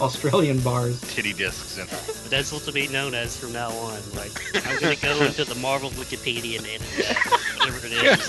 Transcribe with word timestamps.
Australian 0.00 0.58
bars. 0.60 1.00
Titty 1.12 1.32
discs 1.34 1.76
in 1.78 1.86
But 1.86 2.30
that's 2.30 2.52
what 2.52 2.62
to 2.62 2.72
be 2.72 2.88
known 2.88 3.14
as 3.14 3.36
from 3.36 3.52
now 3.52 3.70
on. 3.70 4.00
Like, 4.16 4.32
I'm 4.66 4.80
going 4.80 4.96
to 4.96 5.02
go 5.02 5.22
into 5.22 5.44
the 5.44 5.54
Marvel 5.56 5.90
Wikipedia 5.90 6.58
and 6.58 6.66
edit 6.66 6.88
that. 6.96 7.16
Whatever 7.58 7.86
it 7.86 7.92
is. 7.92 8.26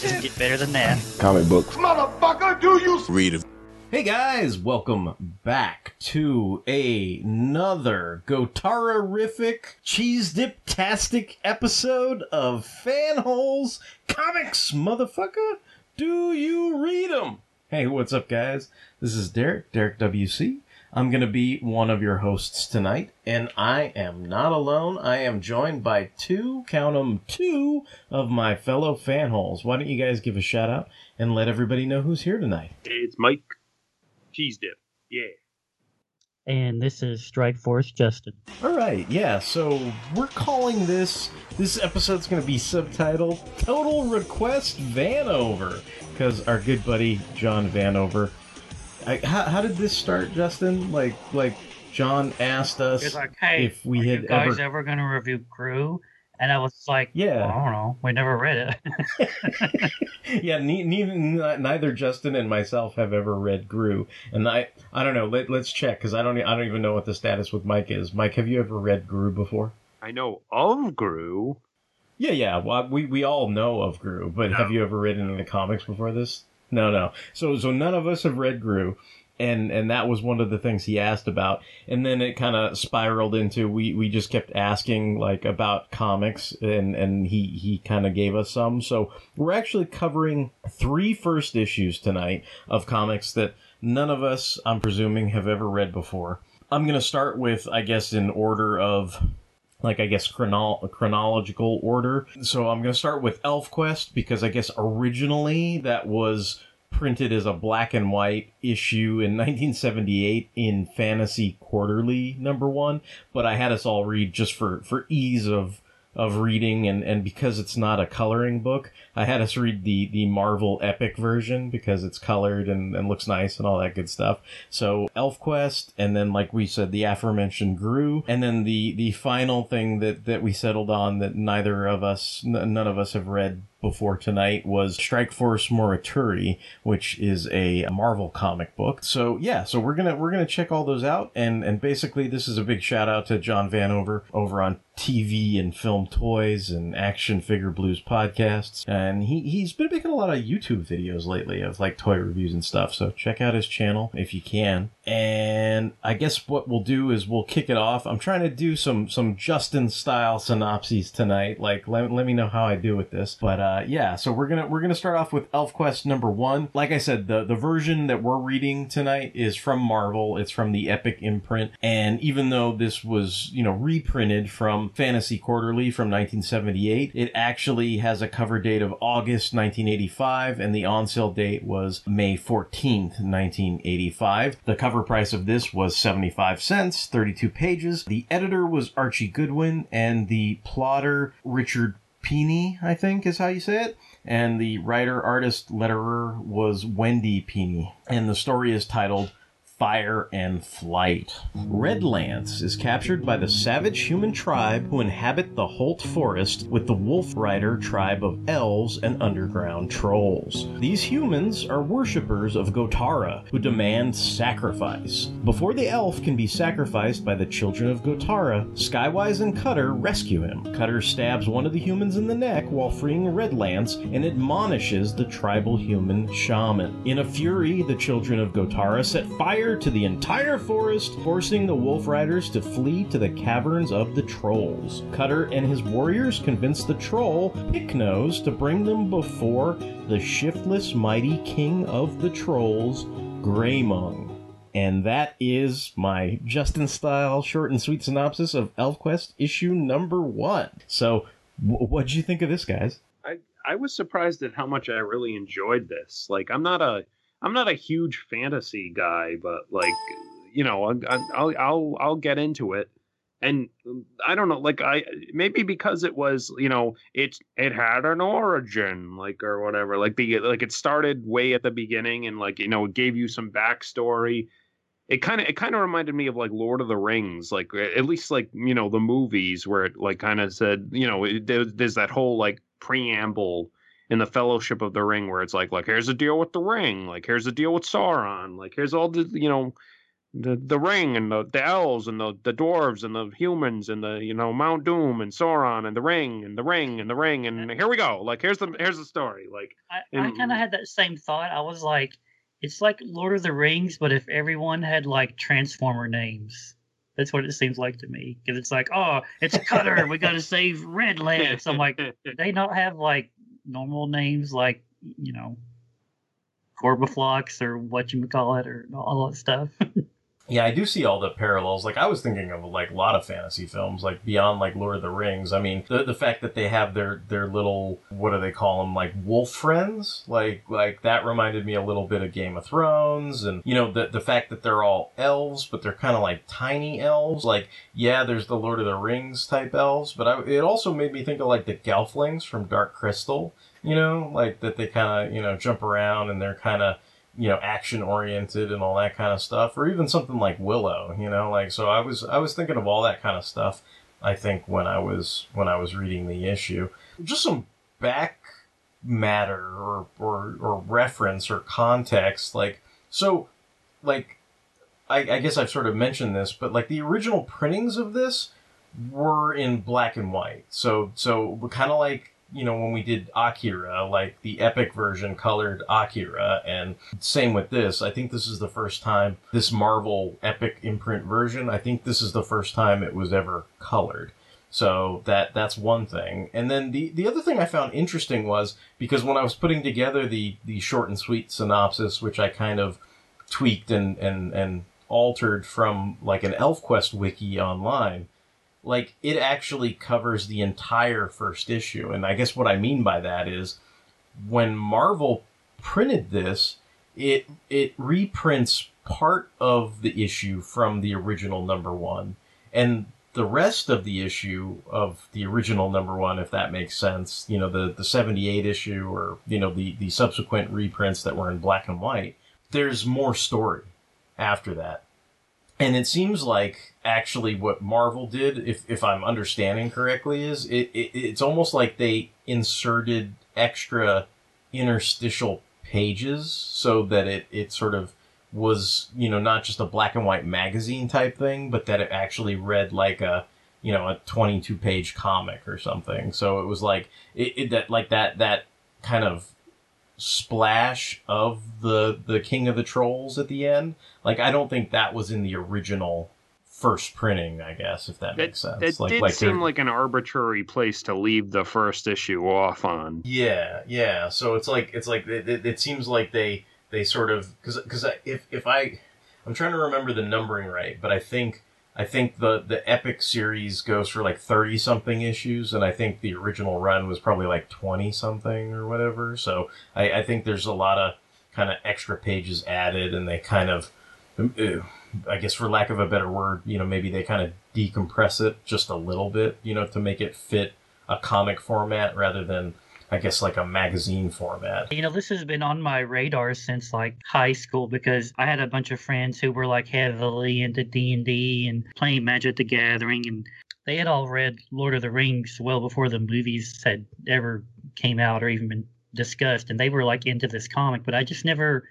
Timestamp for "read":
3.08-3.34, 16.82-17.10, 58.36-58.76, 63.38-63.68, 68.78-69.06, 74.98-75.18, 78.38-78.60, 95.68-95.92, 114.04-114.32, 119.56-119.84, 133.26-133.62, 442.54-442.92, 504.28-504.56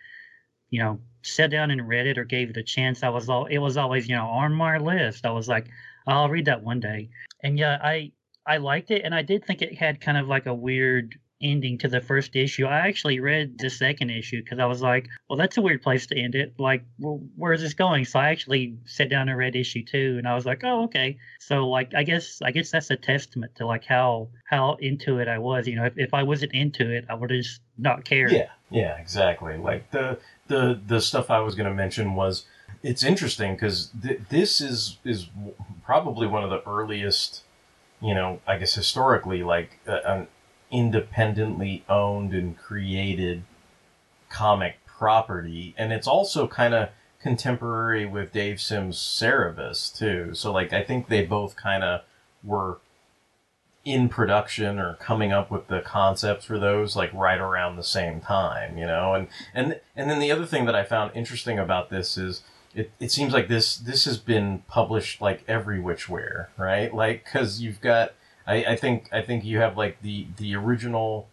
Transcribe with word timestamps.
you 0.72 0.82
know, 0.82 1.01
sat 1.22 1.51
down 1.51 1.70
and 1.70 1.88
read 1.88 2.08
it 2.08 2.18
or 2.18 2.25
gave 2.25 2.50
it 2.50 2.58
a 2.58 2.63
chance. 2.63 3.04
I 3.04 3.10
was 3.10 3.30
all 3.30 3.46
it 3.46 3.60
was 3.60 3.78
always 3.78 4.10
you 4.10 4.16
know 4.16 4.25
on 4.25 4.56
my 4.56 4.80
list. 4.80 5.28
I 5.28 5.32
was 5.32 5.48
like, 5.48 5.68
oh, 6.08 6.13
I'll 6.13 6.30
read 6.30 6.46
that 6.46 6.63
one 6.63 6.80
day, 6.80 7.10
and 7.44 7.60
yeah, 7.60 7.78
I 7.80 8.12
I 8.45 8.57
liked 8.57 8.91
it, 8.91 9.03
and 9.03 9.13
I 9.13 9.21
did 9.21 9.45
think 9.45 9.62
it 9.62 9.77
had 9.77 10.01
kind 10.01 10.17
of 10.17 10.27
like 10.27 10.45
a 10.45 10.53
weird 10.53 11.15
ending 11.43 11.77
to 11.79 11.88
the 11.88 12.01
first 12.01 12.36
issue. 12.36 12.65
I 12.65 12.88
actually 12.88 13.19
read 13.19 13.57
the 13.57 13.69
second 13.69 14.12
issue 14.12 14.43
because 14.43 14.60
I 14.60 14.65
was 14.65 14.81
like, 14.81 15.10
well, 15.27 15.38
that's 15.38 15.57
a 15.57 15.62
weird 15.62 15.81
place 15.81 16.05
to 16.07 16.19
end 16.19 16.36
it. 16.36 16.53
Like, 16.60 16.83
well, 17.00 17.21
where 17.36 17.53
is 17.53 17.62
this 17.62 17.74
going? 17.74 18.05
So 18.05 18.19
I 18.19 18.29
actually 18.29 18.77
sat 18.86 19.10
down 19.10 19.27
and 19.27 19.38
read 19.38 19.55
issue 19.55 19.83
two, 19.83 20.15
and 20.17 20.27
I 20.27 20.36
was 20.36 20.45
like, 20.45 20.63
oh, 20.63 20.83
okay. 20.83 21.17
So 21.39 21.67
like, 21.67 21.93
I 21.95 22.03
guess 22.03 22.41
I 22.43 22.51
guess 22.51 22.71
that's 22.71 22.89
a 22.91 22.95
testament 22.95 23.55
to 23.55 23.65
like 23.65 23.86
how 23.86 24.29
how 24.45 24.75
into 24.79 25.19
it 25.19 25.27
I 25.27 25.39
was. 25.39 25.67
You 25.67 25.75
know, 25.75 25.86
if, 25.86 25.93
if 25.98 26.13
I 26.13 26.24
wasn't 26.24 26.53
into 26.53 26.91
it, 26.91 27.05
I 27.10 27.15
would 27.15 27.29
just 27.29 27.62
not 27.77 28.05
cared. 28.05 28.31
Yeah, 28.31 28.50
yeah, 28.69 28.98
exactly. 28.98 29.57
Like 29.57 29.89
the 29.91 30.19
the 30.48 30.79
the 30.86 31.01
stuff 31.01 31.31
I 31.31 31.39
was 31.39 31.55
going 31.55 31.69
to 31.69 31.75
mention 31.75 32.15
was 32.15 32.45
it's 32.83 33.03
interesting 33.03 33.53
because 33.53 33.91
th- 34.01 34.21
this 34.29 34.62
is 34.62 34.98
is 35.03 35.27
probably 35.83 36.27
one 36.27 36.43
of 36.43 36.50
the 36.50 36.62
earliest, 36.67 37.43
you 38.01 38.13
know, 38.13 38.39
I 38.48 38.58
guess 38.58 38.74
historically 38.74 39.43
like 39.43 39.79
uh, 39.88 40.00
an 40.05 40.27
independently 40.72 41.84
owned 41.88 42.34
and 42.34 42.58
created 42.58 43.43
comic 44.29 44.77
property, 44.86 45.75
and 45.77 45.93
it's 45.93 46.08
also 46.08 46.48
kind 46.48 46.74
of 46.74 46.89
contemporary 47.22 48.05
with 48.05 48.34
Dave 48.34 48.60
Sim's 48.60 48.98
Cerebus 48.98 49.96
too. 49.96 50.34
So 50.34 50.51
like 50.51 50.74
I 50.74 50.84
think 50.84 51.08
they 51.08 51.25
both 51.25 51.55
kind 51.55 51.84
of 51.84 52.01
were 52.43 52.79
in 53.84 54.10
production 54.10 54.77
or 54.77 54.96
coming 54.96 55.31
up 55.31 55.50
with 55.50 55.67
the 55.67 55.81
concepts 55.81 56.46
for 56.46 56.60
those 56.60 56.96
like 56.96 57.12
right 57.13 57.39
around 57.39 57.75
the 57.75 57.84
same 57.84 58.22
time, 58.22 58.77
you 58.77 58.86
know. 58.86 59.13
And 59.13 59.27
and 59.53 59.79
and 59.96 60.10
then 60.10 60.20
the 60.20 60.31
other 60.31 60.46
thing 60.46 60.65
that 60.65 60.75
I 60.75 60.84
found 60.84 61.12
interesting 61.15 61.58
about 61.60 61.89
this 61.89 62.17
is 62.17 62.41
it, 62.74 62.92
it 63.00 63.12
seems 63.12 63.34
like 63.34 63.48
this 63.48 63.75
this 63.75 64.06
has 64.06 64.18
been 64.18 64.63
published 64.68 65.22
like 65.22 65.44
every 65.48 65.80
which 65.80 66.08
where, 66.08 66.50
right? 66.58 66.94
Like 66.94 67.25
because 67.25 67.62
you've 67.62 67.82
got 67.82 68.13
I, 68.48 68.63
I 68.66 68.75
think 68.75 69.10
I 69.12 69.22
think 69.22 69.44
you 69.44 69.60
have 69.60 69.78
like 69.78 70.01
the 70.01 70.28
the 70.38 70.56
original 70.56 71.28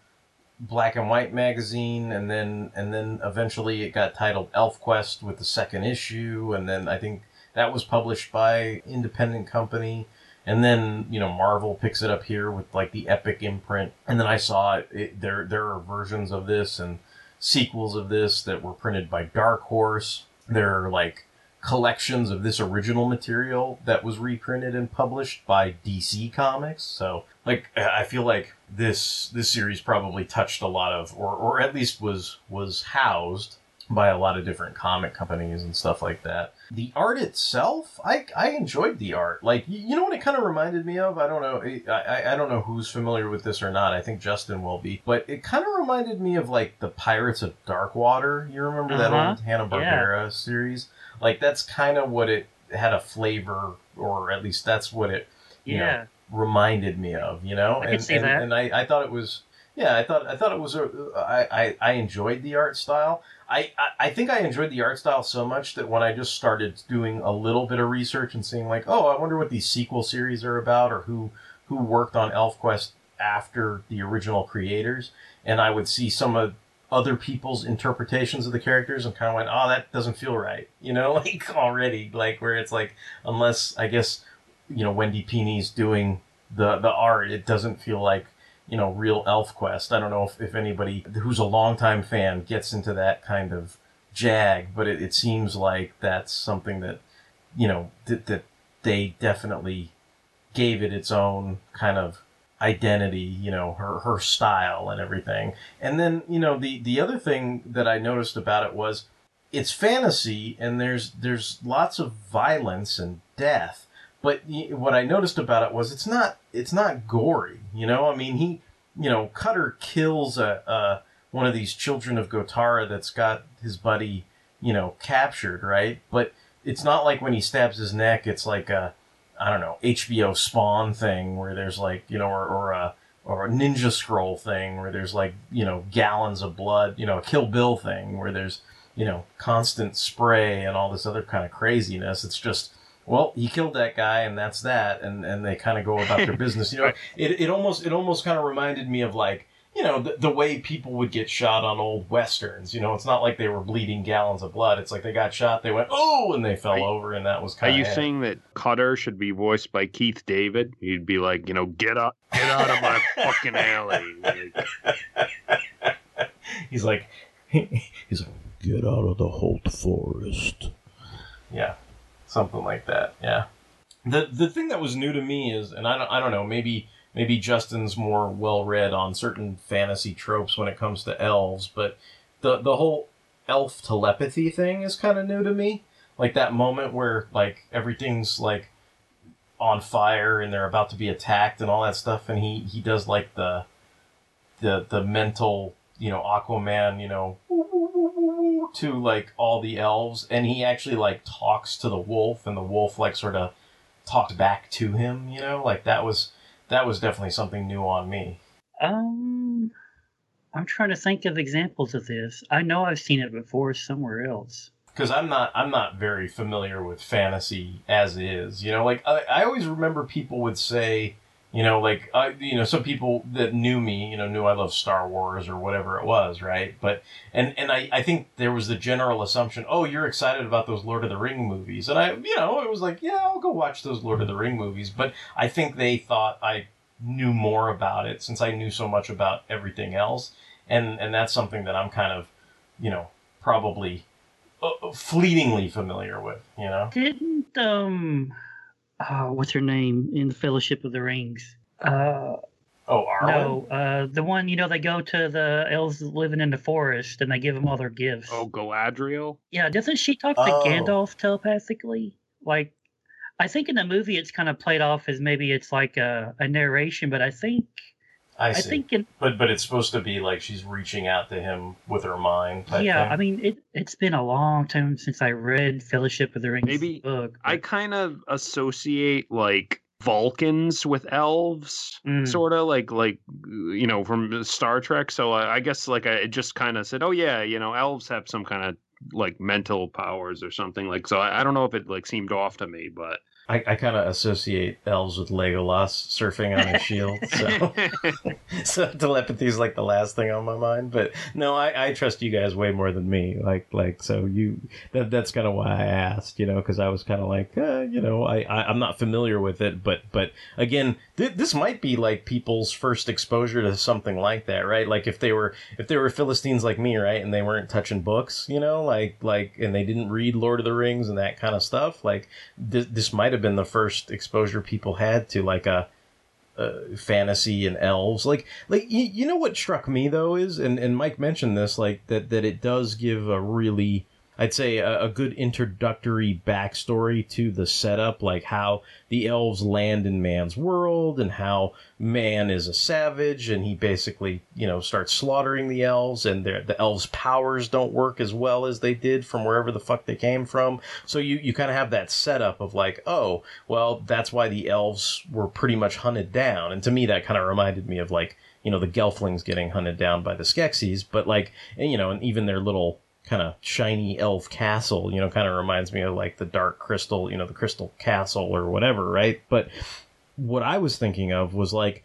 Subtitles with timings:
[0.61, 5.45] black and white magazine and then and then eventually it got titled ElfQuest with the
[5.45, 7.23] second issue and then I think
[7.55, 10.07] that was published by independent company.
[10.47, 13.93] And then you know Marvel picks it up here with like the Epic imprint.
[14.07, 16.99] And then I saw it, it there there are versions of this and
[17.39, 20.25] sequels of this that were printed by Dark Horse.
[20.49, 21.27] There are like
[21.61, 26.83] collections of this original material that was reprinted and published by DC Comics.
[26.85, 31.61] So, like, I feel like this this series probably touched a lot of, or or
[31.61, 33.57] at least was was housed
[33.91, 36.53] by a lot of different comic companies and stuff like that.
[36.71, 39.43] The art itself, I I enjoyed the art.
[39.43, 41.17] Like, you know what it kind of reminded me of?
[41.17, 41.63] I don't know.
[41.91, 43.95] I I don't know who's familiar with this or not.
[43.95, 47.41] I think Justin will be, but it kind of reminded me of like the Pirates
[47.41, 48.53] of Darkwater.
[48.53, 49.31] You remember that Uh-huh.
[49.31, 50.89] old Hanna Barbera series?
[51.21, 55.29] Like that's kind of what it had a flavor, or at least that's what it
[55.65, 56.05] you know, Yeah.
[56.31, 57.45] reminded me of.
[57.45, 58.43] You know, I and see and, that.
[58.43, 59.43] and I, I thought it was
[59.77, 63.23] yeah I thought I thought it was a, I, I I enjoyed the art style.
[63.49, 66.35] I, I I think I enjoyed the art style so much that when I just
[66.35, 69.69] started doing a little bit of research and seeing like oh I wonder what these
[69.69, 71.31] sequel series are about or who
[71.67, 75.11] who worked on ElfQuest after the original creators
[75.45, 76.55] and I would see some of
[76.91, 80.69] other people's interpretations of the characters and kind of went, oh, that doesn't feel right,
[80.81, 84.25] you know, like already, like where it's like, unless I guess,
[84.69, 86.21] you know, Wendy Pini's doing
[86.55, 88.27] the the art, it doesn't feel like,
[88.69, 89.93] you know, real ElfQuest.
[89.93, 93.77] I don't know if, if anybody who's a longtime fan gets into that kind of
[94.15, 97.01] jag, but it, it seems like that's something that,
[97.57, 98.45] you know, that, that
[98.83, 99.93] they definitely
[100.55, 102.23] gave it its own kind of
[102.61, 105.55] identity, you know, her her style and everything.
[105.81, 109.05] And then, you know, the the other thing that I noticed about it was
[109.53, 113.87] it's fantasy and there's there's lots of violence and death.
[114.21, 118.11] But what I noticed about it was it's not it's not gory, you know?
[118.11, 118.61] I mean, he,
[118.99, 123.77] you know, Cutter kills a, a one of these children of Gotara that's got his
[123.77, 124.25] buddy,
[124.61, 126.01] you know, captured, right?
[126.11, 126.33] But
[126.65, 128.95] it's not like when he stabs his neck, it's like a
[129.41, 133.45] I don't know, HBO Spawn thing where there's like, you know, or, or a or
[133.45, 137.23] a Ninja Scroll thing where there's like, you know, gallons of blood, you know, a
[137.23, 138.63] Kill Bill thing where there's,
[138.97, 142.25] you know, constant spray and all this other kind of craziness.
[142.25, 142.73] It's just,
[143.05, 146.19] well, he killed that guy and that's that, and and they kind of go about
[146.19, 146.73] their business.
[146.73, 149.47] You know, it it almost it almost kind of reminded me of like.
[149.79, 152.75] You know the, the way people would get shot on old westerns.
[152.75, 154.81] You know, it's not like they were bleeding gallons of blood.
[154.81, 157.55] It's like they got shot, they went oh, and they fell over, and that was
[157.55, 157.79] Are kind of.
[157.79, 160.75] you saying that Cutter should be voiced by Keith David?
[160.81, 164.17] He'd be like, you know, get up, get out of my fucking alley.
[166.71, 167.07] He's like,
[167.49, 168.29] he's like,
[168.61, 170.71] get out of the Holt Forest.
[171.53, 171.75] Yeah,
[172.27, 173.15] something like that.
[173.23, 173.45] Yeah.
[174.05, 176.45] The the thing that was new to me is, and I don't I don't know,
[176.45, 181.67] maybe maybe Justin's more well read on certain fantasy tropes when it comes to elves,
[181.67, 181.99] but
[182.43, 183.09] the the whole
[183.49, 185.83] elf telepathy thing is kind of new to me.
[186.17, 188.69] Like that moment where like everything's like
[189.59, 192.81] on fire and they're about to be attacked and all that stuff, and he he
[192.81, 193.65] does like the
[194.61, 197.37] the the mental you know Aquaman you know
[198.75, 202.63] to like all the elves, and he actually like talks to the wolf, and the
[202.63, 203.55] wolf like sort of
[204.07, 205.29] talks back to him.
[205.29, 206.31] You know, like that was
[206.69, 208.41] that was definitely something new on me.
[208.81, 209.71] Um,
[210.55, 212.43] I'm trying to think of examples of this.
[212.51, 214.71] I know I've seen it before somewhere else.
[214.95, 218.63] because I'm not I'm not very familiar with fantasy as is.
[218.65, 221.17] You know, like I, I always remember people would say,
[221.59, 224.53] you know, like uh, you know, some people that knew me, you know, knew I
[224.53, 226.77] love Star Wars or whatever it was, right?
[226.81, 230.69] But and and I I think there was the general assumption, oh, you're excited about
[230.69, 233.41] those Lord of the Ring movies, and I you know it was like, yeah, I'll
[233.41, 236.69] go watch those Lord of the Ring movies, but I think they thought I
[237.01, 240.31] knew more about it since I knew so much about everything else,
[240.69, 242.29] and and that's something that I'm kind of,
[242.79, 243.09] you know,
[243.43, 244.05] probably
[244.63, 246.41] uh, fleetingly familiar with.
[246.57, 248.33] You know, Didn't um,
[249.01, 251.57] uh, what's her name in the Fellowship of the Rings?
[251.81, 252.37] Uh,
[252.89, 253.27] oh, Arwen.
[253.29, 257.21] no, uh, the one you know they go to the elves living in the forest
[257.21, 258.29] and they give them all their gifts.
[258.33, 259.39] Oh, Galadriel.
[259.51, 260.63] Yeah, doesn't she talk to Oh.
[260.67, 262.15] Gandalf telepathically?
[262.45, 262.73] Like,
[263.39, 266.35] I think in the movie it's kind of played off as maybe it's like a,
[266.41, 267.67] a narration, but I think
[268.39, 268.69] I I see.
[268.71, 272.05] think in but but it's supposed to be like she's reaching out to him with
[272.05, 272.67] her mind.
[272.69, 273.13] Type yeah, thing.
[273.13, 273.59] I mean it.
[273.75, 277.37] It's been a long time since I read Fellowship of the Rings Maybe book.
[277.45, 282.29] I kind of associate like Vulcans with elves, Mm.
[282.29, 285.11] sort of like like you know from Star Trek.
[285.11, 288.09] So I, I guess like I just kind of said, oh yeah, you know, elves
[288.09, 288.77] have some kind of
[289.13, 291.09] like mental powers or something like.
[291.09, 293.75] So I, I don't know if it like seemed off to me, but I, I
[293.77, 297.19] kind of associate elves with Legolas surfing on his shield.
[297.31, 297.73] So,
[298.65, 300.91] so telepathy is like the last thing on my mind.
[300.91, 303.39] But no, I, I trust you guys way more than me.
[303.43, 304.61] Like like so you
[304.93, 306.39] that that's kind of why I asked.
[306.39, 308.99] You know, because I was kind of like uh, you know I, I I'm not
[308.99, 309.83] familiar with it.
[309.83, 314.61] But but again, th- this might be like people's first exposure to something like that,
[314.67, 314.87] right?
[314.87, 318.03] Like if they were if they were Philistines like me, right, and they weren't touching
[318.03, 321.41] books, you know, like like and they didn't read Lord of the Rings and that
[321.41, 322.29] kind of stuff, like
[322.59, 325.89] this, this might have been the first exposure people had to like a,
[326.57, 328.27] uh fantasy and elves.
[328.27, 331.79] Like like you, you know what struck me though is and and Mike mentioned this
[331.79, 334.07] like that that it does give a really
[334.39, 340.07] I'd say a, a good introductory backstory to the setup, like how the elves land
[340.07, 345.13] in man's world and how man is a savage and he basically, you know, starts
[345.13, 349.45] slaughtering the elves and the elves' powers don't work as well as they did from
[349.45, 350.81] wherever the fuck they came from.
[351.05, 354.69] So you, you kind of have that setup of like, oh, well, that's why the
[354.69, 356.71] elves were pretty much hunted down.
[356.71, 359.71] And to me, that kind of reminded me of like, you know, the Gelflings getting
[359.71, 363.55] hunted down by the Skeksis, but like, you know, and even their little kind of
[363.61, 367.37] shiny elf castle, you know, kind of reminds me of like the Dark Crystal, you
[367.37, 369.41] know, the Crystal Castle or whatever, right?
[369.49, 369.69] But
[370.37, 372.05] what I was thinking of was like,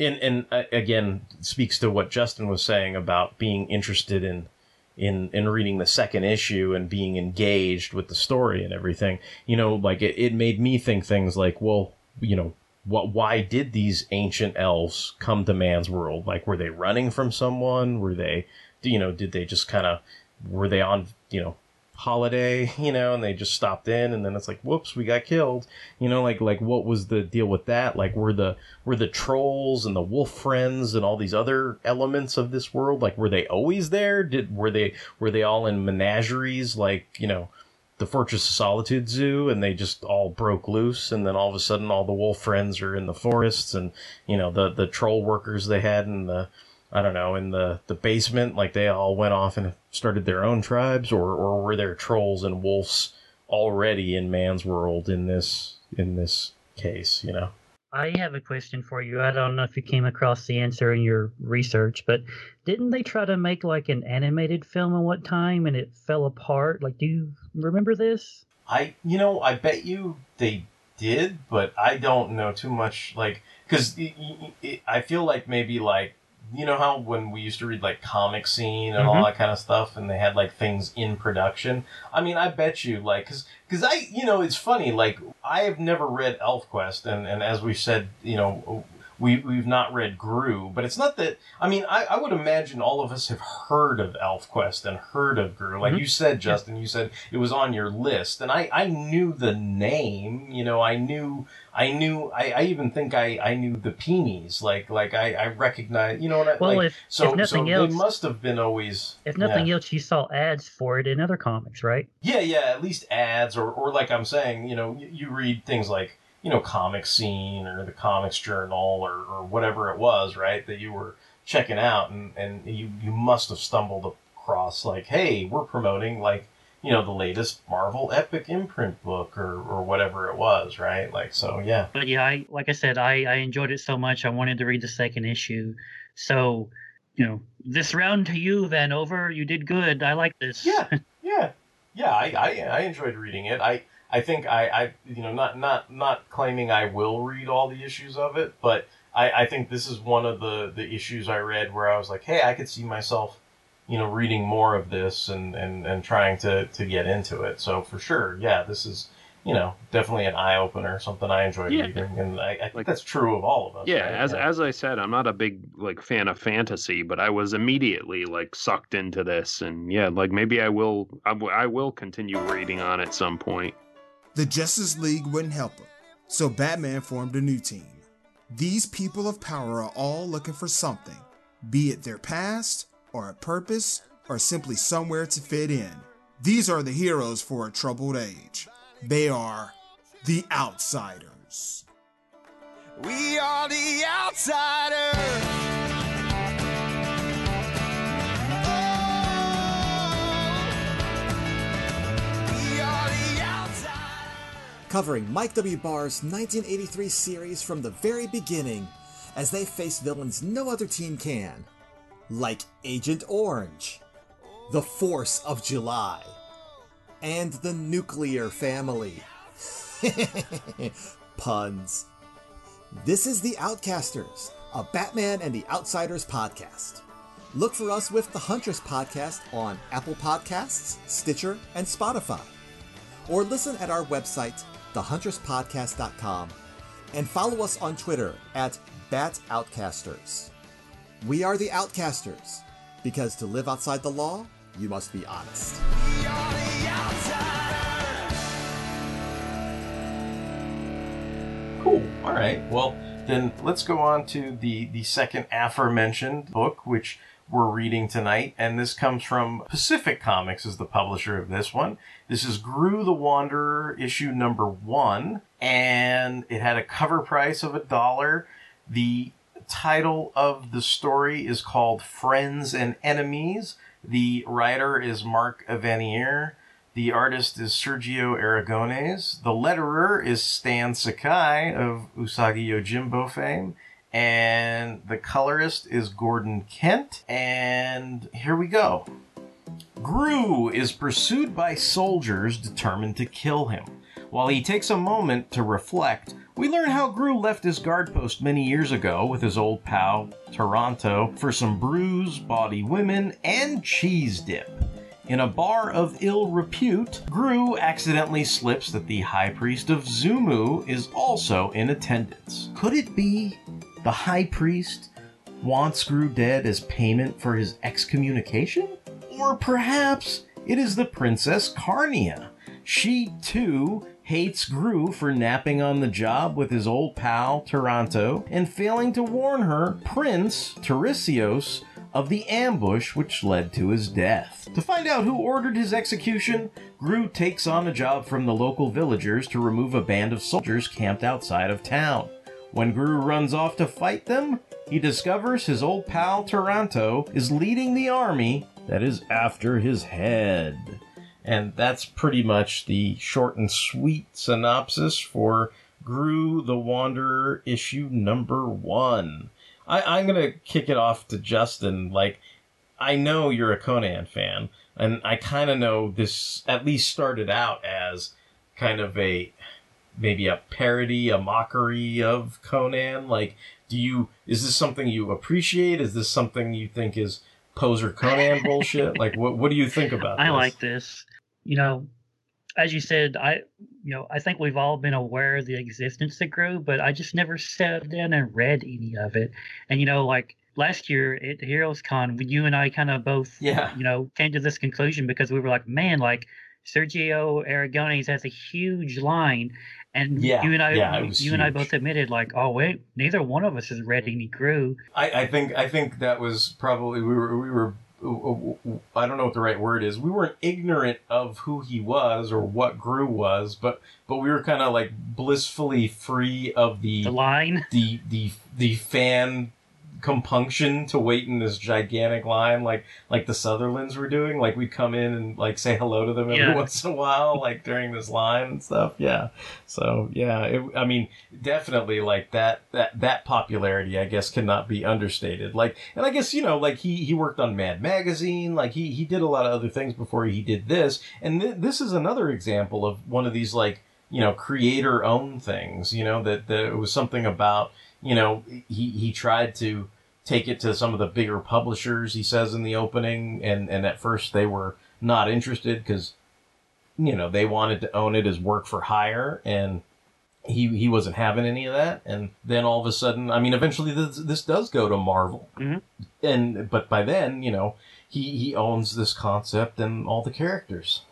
[0.00, 4.48] and and uh, again speaks to what Justin was saying about being interested in
[4.96, 9.18] in in reading the second issue and being engaged with the story and everything.
[9.46, 13.42] You know, like it, it made me think things like, well, you know, what why
[13.42, 16.26] did these ancient elves come to man's world?
[16.26, 18.00] Like were they running from someone?
[18.00, 18.46] Were they
[18.82, 20.00] you know, did they just kind of
[20.48, 21.56] were they on, you know,
[21.94, 25.24] holiday, you know, and they just stopped in and then it's like, whoops, we got
[25.24, 25.66] killed.
[25.98, 27.96] You know, like like what was the deal with that?
[27.96, 32.36] Like were the were the trolls and the wolf friends and all these other elements
[32.36, 34.22] of this world, like were they always there?
[34.22, 37.48] Did were they were they all in menageries like, you know,
[37.98, 41.54] the Fortress of Solitude Zoo and they just all broke loose and then all of
[41.54, 43.92] a sudden all the wolf friends are in the forests and
[44.26, 46.48] you know the the troll workers they had in the
[46.92, 50.44] I don't know, in the, the basement, like they all went off and started their
[50.44, 53.14] own tribes, or, or were there trolls and wolves
[53.48, 57.50] already in man's world in this in this case, you know?
[57.92, 59.20] I have a question for you.
[59.20, 62.22] I don't know if you came across the answer in your research, but
[62.64, 66.24] didn't they try to make like an animated film at what time and it fell
[66.24, 66.82] apart?
[66.82, 68.46] Like, do you remember this?
[68.66, 70.64] I you know, I bet you they
[70.96, 73.98] did, but I don't know too much like cuz
[74.88, 76.14] I feel like maybe like
[76.54, 79.24] you know how when we used to read like comic scene and all Mhm.
[79.24, 82.84] that kind of stuff and they had like things in production i mean i bet
[82.84, 87.06] you like because because i you know it's funny like i have never read elfquest
[87.06, 88.84] and and as we said you know
[89.22, 91.38] we, we've not read Groo, but it's not that.
[91.60, 95.38] I mean, I, I would imagine all of us have heard of ElfQuest and heard
[95.38, 95.80] of Groo.
[95.80, 96.00] Like Mhm.
[96.00, 99.54] you said, Justin, you said it was on your list, and I, I knew the
[99.54, 100.48] name.
[100.50, 104.60] You know, I knew I knew I, I even think I, I knew the Pinis.
[104.60, 106.20] Like like I, I recognize.
[106.20, 106.86] You know what I Well, like.
[106.88, 109.16] if- so if nothing so else- they must have been always.
[109.24, 109.74] If nothing yeah.
[109.76, 112.08] else, you saw ads for it in other comics, right?
[112.20, 115.64] Yeah, yeah, at least ads or, or like I'm saying, you know, you, you read
[115.64, 120.36] things like, you know, Comic Scene or the Comics Journal or, or whatever it was,
[120.36, 125.06] right, that you were checking out and, and you, you must have stumbled across like,
[125.06, 126.48] hey, we're promoting like,
[126.82, 131.12] you know, the latest Marvel Epic imprint book or, or whatever it was, right?
[131.12, 131.86] Like, so yeah.
[131.92, 134.66] But yeah, I like I said, I, I enjoyed it so much I wanted to
[134.66, 135.76] read the second issue.
[136.16, 136.70] So,
[137.14, 139.34] you know, this round to you, Vanover.
[139.34, 140.02] You did good.
[140.02, 140.66] I like this.
[140.66, 140.88] Yeah,
[141.22, 141.52] yeah,
[141.94, 142.10] yeah.
[142.10, 143.60] I, I, I enjoyed reading it.
[143.60, 147.68] I, I think I, I, you know, not, not, not claiming I will read all
[147.68, 151.28] the issues of it, but I, I think this is one of the, the issues
[151.28, 153.38] I read where I was like, hey, I could see myself,
[153.88, 157.58] you know, reading more of this and, and, and trying to, to get into it.
[157.58, 159.08] So for sure, yeah, this is,
[159.44, 161.86] you know, definitely an eye opener, something I enjoyed Yeah.
[161.86, 163.88] reading, and I, I think that's true of all of us.
[163.88, 164.12] Yeah, right?
[164.12, 167.52] as as I said, I'm not a big like fan of fantasy, but I was
[167.52, 171.90] immediately like sucked into this, and yeah, like maybe I will I, w- I will
[171.90, 173.74] continue reading on at some point.
[174.34, 175.86] The Justice League wouldn't help him,
[176.26, 177.86] so Batman formed a new team.
[178.50, 181.18] These people of power are all looking for something,
[181.68, 185.92] be it their past, or a purpose, or simply somewhere to fit in.
[186.42, 188.68] These are the heroes for a troubled age.
[189.02, 189.72] They are
[190.24, 191.84] the Outsiders.
[193.04, 195.31] We are the outsiders.
[204.92, 205.78] Covering Mike W.
[205.78, 208.86] Barr's 1983 series from the very beginning
[209.36, 211.64] as they face villains no other team can,
[212.28, 214.02] like Agent Orange,
[214.70, 216.22] the Force of July,
[217.22, 219.22] and the Nuclear Family.
[221.38, 222.04] Puns.
[223.06, 227.00] This is The Outcasters, a Batman and the Outsiders podcast.
[227.54, 232.42] Look for us with the Huntress podcast on Apple Podcasts, Stitcher, and Spotify
[233.28, 236.48] or listen at our website, thehunterspodcast.com,
[237.14, 238.78] and follow us on Twitter at
[239.10, 240.50] BatOutcasters.
[241.26, 242.60] We are the Outcasters,
[243.04, 244.46] because to live outside the law,
[244.78, 245.80] you must be honest.
[251.82, 252.02] Cool.
[252.24, 252.62] All right.
[252.70, 257.18] Well, then let's go on to the the second aforementioned book, which
[257.52, 261.98] we're reading tonight, and this comes from Pacific Comics, is the publisher of this one.
[262.26, 267.74] This is Groo the Wanderer, issue number one, and it had a cover price of
[267.74, 268.48] a dollar.
[268.88, 269.32] The
[269.68, 273.76] title of the story is called Friends and Enemies.
[274.02, 276.52] The writer is Mark Evanier.
[276.94, 279.42] The artist is Sergio Aragones.
[279.42, 283.76] The letterer is Stan Sakai of Usagi Yojimbo fame.
[284.12, 287.24] And the colorist is Gordon Kent.
[287.28, 289.06] And here we go.
[289.96, 293.84] Groo is pursued by soldiers determined to kill him.
[294.30, 298.42] While he takes a moment to reflect, we learn how Groo left his guard post
[298.42, 304.40] many years ago with his old pal, Taranto, for some brews, bawdy women, and cheese
[304.40, 304.70] dip.
[305.28, 310.86] In a bar of ill repute, Groo accidentally slips that the High Priest of Zumu
[310.88, 312.70] is also in attendance.
[312.74, 313.56] Could it be
[314.04, 315.10] the High Priest
[315.62, 318.88] wants Groo dead as payment for his excommunication?
[319.38, 322.48] Or perhaps it is the Princess Carnia.
[322.84, 328.68] She, too, hates Groo for napping on the job with his old pal, Taranto, and
[328.68, 331.84] failing to warn her, Prince Tiresios,
[332.14, 334.68] of the ambush which led to his death.
[334.74, 338.90] To find out who ordered his execution, Groo takes on a job from the local
[338.90, 342.28] villagers to remove a band of soldiers camped outside of town.
[342.72, 347.92] When Groo runs off to fight them, he discovers his old pal Taranto is leading
[347.92, 350.98] the army that is after his head.
[351.44, 355.70] And that's pretty much the short and sweet synopsis for
[356.02, 359.50] Groo the Wanderer issue number one.
[359.86, 362.10] I, I'm gonna kick it off to Justin.
[362.10, 362.40] Like,
[362.98, 367.50] I know you're a Conan fan, and I kind of know this at least started
[367.50, 368.30] out as
[368.76, 369.52] kind of a
[370.18, 373.28] maybe a parody, a mockery of Conan.
[373.28, 373.56] Like,
[373.88, 376.00] do you is this something you appreciate?
[376.00, 377.40] Is this something you think is
[377.74, 379.18] poser Conan bullshit?
[379.18, 380.40] Like, what what do you think about?
[380.40, 380.52] I this?
[380.52, 381.24] like this.
[381.64, 382.06] You know,
[382.76, 383.60] as you said, I
[384.04, 387.12] you know I think we've all been aware of the existence of Groo, but I
[387.12, 389.52] just never sat down and read any of it.
[389.88, 393.54] And you know, like last year at Heroes Con, you and I kind of both
[393.60, 393.94] Yeah.
[393.96, 396.46] you know came to this conclusion because we were like, man, like
[396.86, 399.72] Sergio Aragones has a huge line.
[400.14, 402.70] And Yeah, you and I, yeah, it was you and I both admitted, like, oh
[402.70, 404.96] wait, neither one of us has read any Groo.
[405.14, 407.94] I, I think I think that was probably we were we were
[409.16, 410.18] I don't know what the right word is.
[410.18, 414.62] We weren't ignorant of who he was or what Groo was, but but we were
[414.62, 419.72] kind of like blissfully free of the, The line, the the the fan
[420.22, 424.58] compunction to wait in this gigantic line like like the Sutherlands were doing.
[424.58, 426.74] Like we'd come in and like say hello to them every Yeah.
[426.74, 429.14] once in a while, like during this line and stuff.
[429.18, 429.48] Yeah.
[429.86, 431.28] So yeah, it, I mean,
[431.60, 435.74] definitely like that that that popularity, I guess, cannot be understated.
[435.74, 439.10] Like, and I guess you know, like he he worked on Mad Magazine, like he
[439.12, 442.12] he did a lot of other things before he did this, and th- this is
[442.12, 446.12] another example of one of these like you know creator owned things.
[446.12, 450.08] You know that that it was something about you know he he tried to
[450.44, 454.06] take it to some of the bigger publishers he says in the opening and and
[454.06, 456.34] at first they were not interested because
[457.18, 460.02] you know they wanted to own it as work for hire and
[460.64, 463.74] he he wasn't having any of that and then all of a sudden i mean
[463.74, 465.98] eventually this, this does go to marvel mm-hmm.
[466.46, 467.94] and but by then you know
[468.28, 471.22] he he owns this concept and all the characters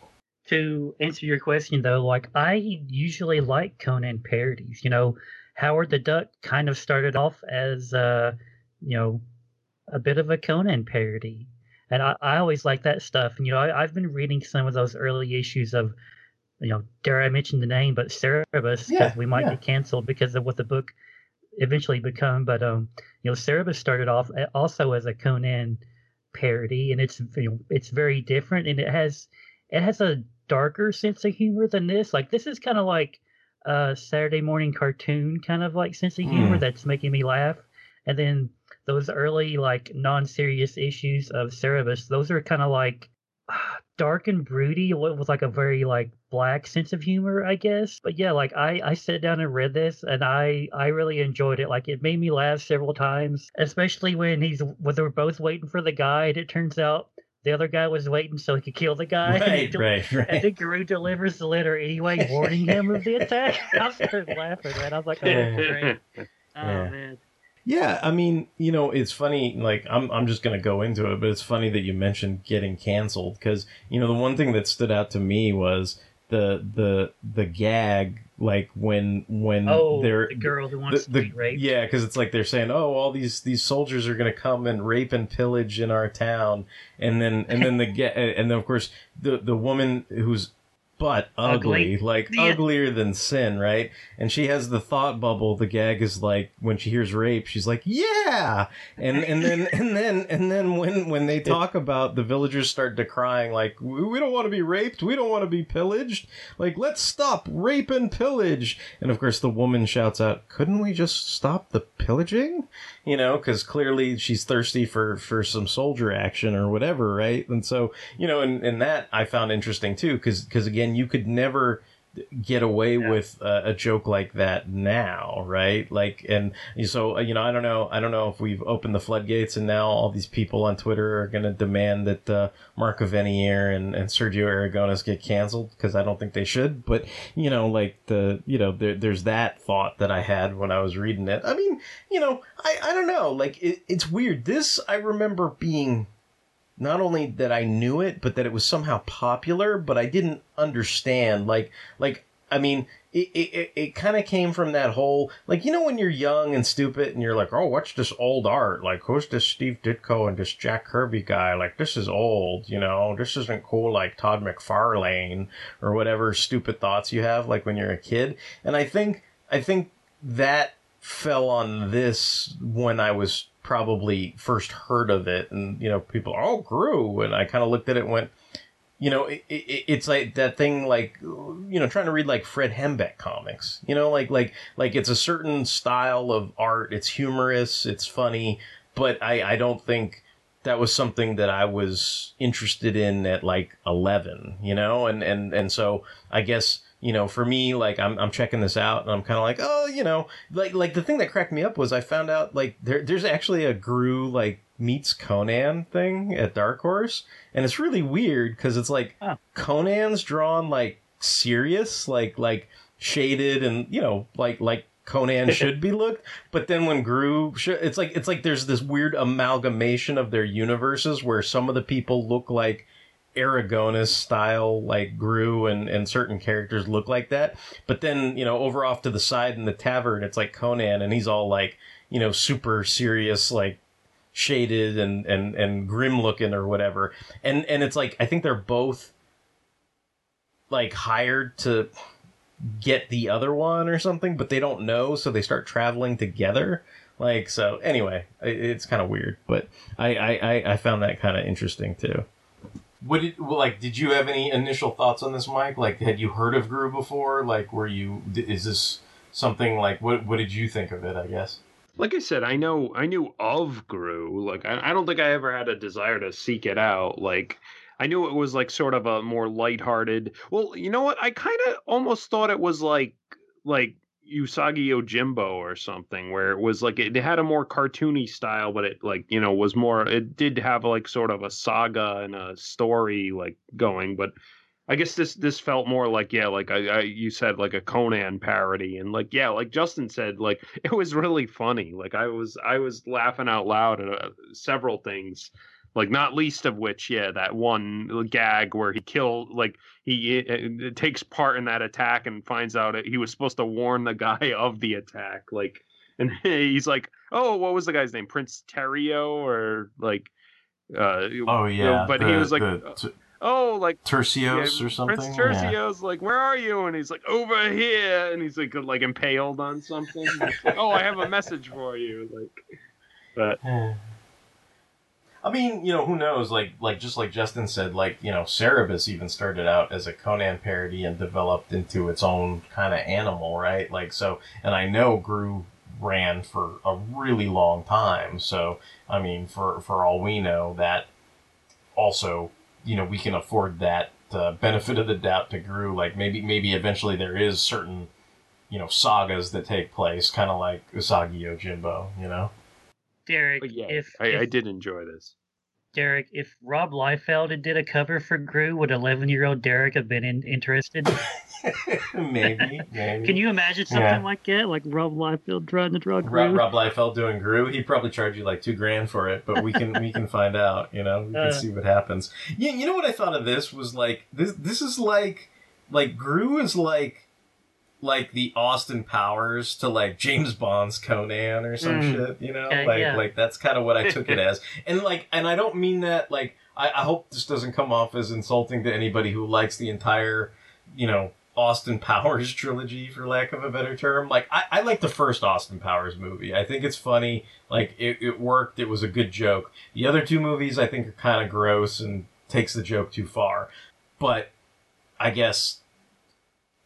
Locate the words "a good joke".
399.03-399.69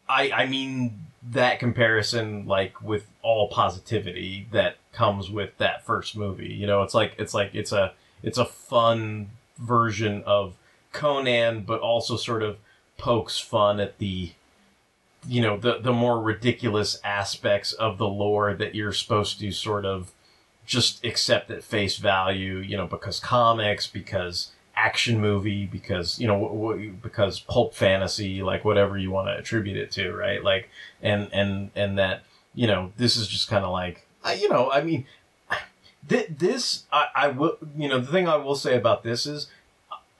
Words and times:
I 0.07 0.31
I 0.31 0.45
mean 0.47 0.99
that 1.31 1.59
comparison 1.59 2.45
like 2.45 2.81
with 2.81 3.07
all 3.21 3.49
positivity 3.49 4.47
that 4.51 4.77
comes 4.93 5.29
with 5.29 5.57
that 5.57 5.85
first 5.85 6.15
movie. 6.15 6.53
You 6.53 6.67
know, 6.67 6.83
it's 6.83 6.93
like 6.93 7.13
it's 7.17 7.33
like 7.33 7.53
it's 7.53 7.71
a 7.71 7.93
it's 8.23 8.37
a 8.37 8.45
fun 8.45 9.29
version 9.57 10.23
of 10.25 10.53
Conan 10.91 11.63
but 11.63 11.79
also 11.81 12.17
sort 12.17 12.43
of 12.43 12.57
pokes 12.97 13.39
fun 13.39 13.79
at 13.79 13.97
the 13.97 14.31
you 15.27 15.41
know 15.41 15.57
the 15.57 15.79
the 15.79 15.93
more 15.93 16.21
ridiculous 16.21 16.99
aspects 17.03 17.73
of 17.73 17.97
the 17.97 18.07
lore 18.07 18.53
that 18.53 18.75
you're 18.75 18.93
supposed 18.93 19.39
to 19.39 19.51
sort 19.51 19.85
of 19.85 20.11
just 20.65 21.05
accept 21.05 21.51
at 21.51 21.63
face 21.63 21.97
value, 21.97 22.57
you 22.57 22.75
know, 22.75 22.87
because 22.87 23.19
comics, 23.19 23.87
because 23.87 24.51
action 24.75 25.19
movie, 25.19 25.65
because 25.65 26.19
you 26.19 26.27
know, 26.27 26.39
w- 26.41 26.61
w- 26.61 26.91
because 27.01 27.39
pulp 27.39 27.73
fantasy, 27.73 28.41
like 28.43 28.65
whatever 28.65 28.97
you 28.97 29.11
want 29.11 29.27
to 29.27 29.37
attribute 29.37 29.77
it 29.77 29.91
to, 29.91 30.13
right? 30.13 30.43
Like, 30.43 30.69
and 31.01 31.29
and 31.33 31.71
and 31.75 31.97
that 31.97 32.23
you 32.53 32.67
know, 32.67 32.91
this 32.97 33.17
is 33.17 33.27
just 33.27 33.49
kind 33.49 33.65
of 33.65 33.71
like, 33.71 34.07
you 34.37 34.49
know, 34.49 34.71
I 34.71 34.81
mean, 34.81 35.05
th- 36.09 36.29
this 36.37 36.83
I, 36.91 37.07
I 37.15 37.27
will, 37.29 37.57
you 37.77 37.87
know, 37.89 37.99
the 37.99 38.11
thing 38.11 38.27
I 38.27 38.37
will 38.37 38.55
say 38.55 38.75
about 38.75 39.03
this 39.03 39.25
is. 39.25 39.47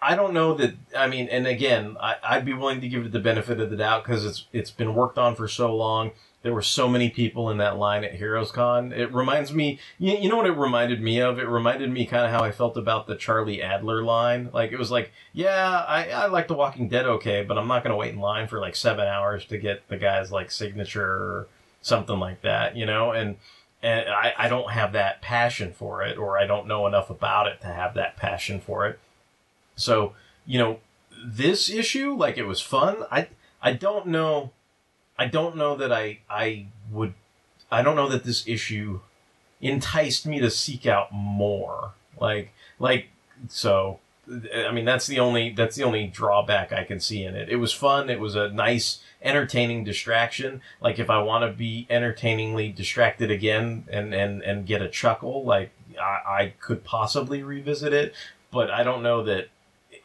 I 0.01 0.15
don't 0.15 0.33
know 0.35 0.53
that. 0.55 0.75
I 0.95 1.07
mean, 1.07 1.29
and 1.29 1.47
again, 1.47 1.97
I, 1.99 2.17
I'd 2.21 2.45
be 2.45 2.53
willing 2.53 2.79
to 2.81 2.87
give 2.87 3.05
it 3.05 3.11
the 3.11 3.19
benefit 3.19 3.59
of 3.59 3.71
the 3.71 3.77
doubt 3.77 4.03
because 4.03 4.23
it's 4.23 4.45
it's 4.53 4.69
been 4.69 4.93
worked 4.93 5.17
on 5.17 5.35
for 5.35 5.47
so 5.47 5.75
long. 5.75 6.11
There 6.45 6.53
were 6.53 6.61
so 6.61 6.87
many 6.87 7.09
people 7.09 7.49
in 7.49 7.57
that 7.57 7.79
line 7.79 8.03
at 8.03 8.13
Heroes 8.13 8.51
Con. 8.51 8.93
It 8.93 9.11
reminds 9.11 9.51
me, 9.51 9.79
you, 9.97 10.15
you 10.15 10.29
know 10.29 10.37
what 10.37 10.45
it 10.45 10.51
reminded 10.51 11.01
me 11.01 11.19
of? 11.19 11.39
It 11.39 11.47
reminded 11.47 11.89
me 11.89 12.05
kind 12.05 12.23
of 12.23 12.29
how 12.29 12.43
I 12.43 12.51
felt 12.51 12.77
about 12.77 13.07
the 13.07 13.15
Charlie 13.15 13.61
Adlard 13.63 14.05
line. 14.05 14.51
Like 14.53 14.71
it 14.71 14.77
was 14.77 14.91
like, 14.91 15.11
yeah, 15.33 15.83
I, 15.87 16.07
I 16.09 16.25
like 16.27 16.47
The 16.47 16.53
Walking 16.53 16.87
Dead 16.87 17.07
okay, 17.07 17.41
but 17.41 17.57
I'm 17.57 17.67
not 17.67 17.83
going 17.83 17.93
to 17.93 17.97
wait 17.97 18.13
in 18.13 18.19
line 18.19 18.47
for 18.47 18.59
like 18.59 18.75
seven 18.75 19.07
hours 19.07 19.43
to 19.45 19.57
get 19.57 19.87
the 19.87 19.97
guy's 19.97 20.31
like 20.31 20.51
signature 20.51 21.03
or 21.03 21.47
something 21.81 22.19
like 22.19 22.43
that, 22.43 22.77
you 22.77 22.85
know? 22.85 23.09
And 23.09 23.37
and 23.81 24.07
I, 24.07 24.33
I 24.37 24.47
don't 24.47 24.69
have 24.69 24.93
that 24.93 25.23
passion 25.23 25.73
for 25.73 26.03
it, 26.03 26.15
or 26.15 26.37
I 26.37 26.45
don't 26.45 26.67
know 26.67 26.85
enough 26.85 27.09
about 27.09 27.47
it 27.47 27.59
to 27.61 27.67
have 27.69 27.95
that 27.95 28.17
passion 28.17 28.59
for 28.59 28.85
it. 28.85 28.99
So, 29.75 30.13
you 30.45 30.59
know, 30.59 30.79
this 31.25 31.71
issue, 31.71 32.13
like 32.13 32.37
it 32.37 32.45
was 32.45 32.61
fun. 32.61 32.97
I 33.09 33.29
I 33.63 33.73
don't 33.73 34.05
know 34.05 34.51
I 35.17 35.25
don't 35.25 35.55
know 35.55 35.75
that 35.75 35.91
I 35.91 36.19
I 36.29 36.67
would 36.91 37.13
I 37.71 37.81
don't 37.81 37.95
know 37.95 38.09
that 38.09 38.23
this 38.23 38.47
issue 38.47 39.01
enticed 39.61 40.25
me 40.25 40.39
to 40.39 40.49
seek 40.49 40.85
out 40.85 41.11
more. 41.11 41.93
Like 42.19 42.53
like 42.79 43.09
so 43.47 43.99
I 44.53 44.71
mean 44.71 44.85
that's 44.85 45.07
the 45.07 45.19
only 45.19 45.51
that's 45.51 45.75
the 45.75 45.83
only 45.83 46.07
drawback 46.07 46.73
I 46.73 46.83
can 46.83 46.99
see 46.99 47.23
in 47.23 47.35
it. 47.35 47.49
It 47.49 47.57
was 47.57 47.71
fun, 47.71 48.09
it 48.09 48.19
was 48.19 48.35
a 48.35 48.49
nice 48.49 48.99
entertaining 49.21 49.83
distraction. 49.83 50.61
Like 50.81 50.99
if 50.99 51.09
I 51.09 51.21
want 51.21 51.43
to 51.43 51.55
be 51.55 51.87
entertainingly 51.89 52.71
distracted 52.71 53.31
again 53.31 53.85
and 53.89 54.13
and 54.13 54.41
and 54.41 54.65
get 54.65 54.81
a 54.81 54.89
chuckle, 54.89 55.43
like 55.43 55.71
I, 55.99 56.03
I 56.41 56.53
could 56.59 56.83
possibly 56.83 57.43
revisit 57.43 57.93
it, 57.93 58.13
but 58.51 58.69
I 58.69 58.83
don't 58.83 59.03
know 59.03 59.23
that 59.23 59.47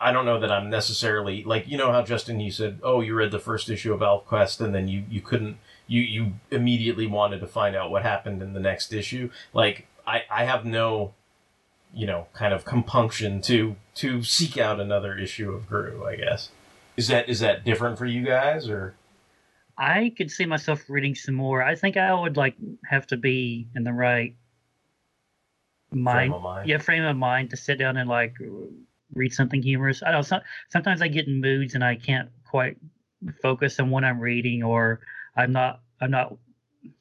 I 0.01 0.13
don't 0.13 0.25
know 0.25 0.41
that 0.41 0.51
I'm 0.51 0.71
necessarily 0.71 1.45
like 1.45 1.69
you 1.69 1.77
know 1.77 1.93
how 1.93 2.03
Justin 2.03 2.41
you 2.41 2.51
said 2.51 2.81
oh 2.83 3.01
you 3.01 3.15
read 3.15 3.31
the 3.31 3.39
first 3.39 3.69
issue 3.69 3.93
of 3.93 4.01
ElfQuest 4.01 4.61
and 4.61 4.75
then 4.75 4.89
you 4.89 5.05
you 5.11 5.21
couldn't 5.21 5.59
you 5.87 6.01
you 6.01 6.33
immediately 6.51 7.07
wanted 7.07 7.41
to 7.41 7.47
find 7.47 7.77
out 7.77 7.91
what 7.91 8.03
happened 8.03 8.43
in 8.43 8.53
the 8.53 8.61
next 8.61 8.93
issue 8.93 9.31
like 9.53 9.87
I 10.07 10.23
I 10.31 10.45
have 10.45 10.65
no 10.65 11.13
you 11.93 12.07
know 12.07 12.29
kind 12.33 12.55
of 12.55 12.65
compunction 12.65 13.43
to 13.43 13.77
to 13.97 14.23
seek 14.23 14.57
out 14.57 14.81
another 14.81 15.19
issue 15.19 15.53
of 15.53 15.69
Groo 15.69 16.07
I 16.07 16.17
guess 16.17 16.51
is 16.97 17.09
that 17.09 17.29
is 17.29 17.41
that 17.41 17.65
different 17.65 17.99
for 17.99 18.07
you 18.07 18.25
guys 18.25 18.69
or 18.69 18.95
I 19.77 20.13
could 20.15 20.31
see 20.31 20.45
myself 20.45 20.85
reading 20.91 21.15
some 21.15 21.35
more. 21.35 21.63
I 21.63 21.75
think 21.75 21.97
I 21.97 22.13
would 22.13 22.37
like 22.37 22.55
have 22.85 23.07
to 23.07 23.17
be 23.17 23.67
in 23.75 23.83
the 23.83 23.95
right 23.95 24.35
mind, 25.91 26.35
of 26.35 26.43
mind. 26.43 26.69
yeah, 26.69 26.77
frame 26.77 27.03
of 27.03 27.17
mind 27.17 27.49
to 27.51 27.57
sit 27.57 27.79
down 27.79 27.97
and 27.97 28.09
like 28.09 28.35
read 29.15 29.33
something 29.33 29.63
humorous. 29.63 30.03
I 30.03 30.11
don't. 30.13 30.27
Sometimes 30.69 31.03
I 31.03 31.09
get 31.09 31.27
in 31.27 31.41
moods 31.41 31.75
and 31.75 31.85
I 31.85 31.97
can't 31.97 32.29
quite 32.45 32.77
focus 33.43 33.79
on 33.81 33.91
what 33.91 34.05
I'm 34.05 34.21
reading, 34.21 34.63
or 34.63 35.01
I'm 35.37 35.53
not. 35.53 35.81
I'm 36.01 36.11
not 36.11 36.37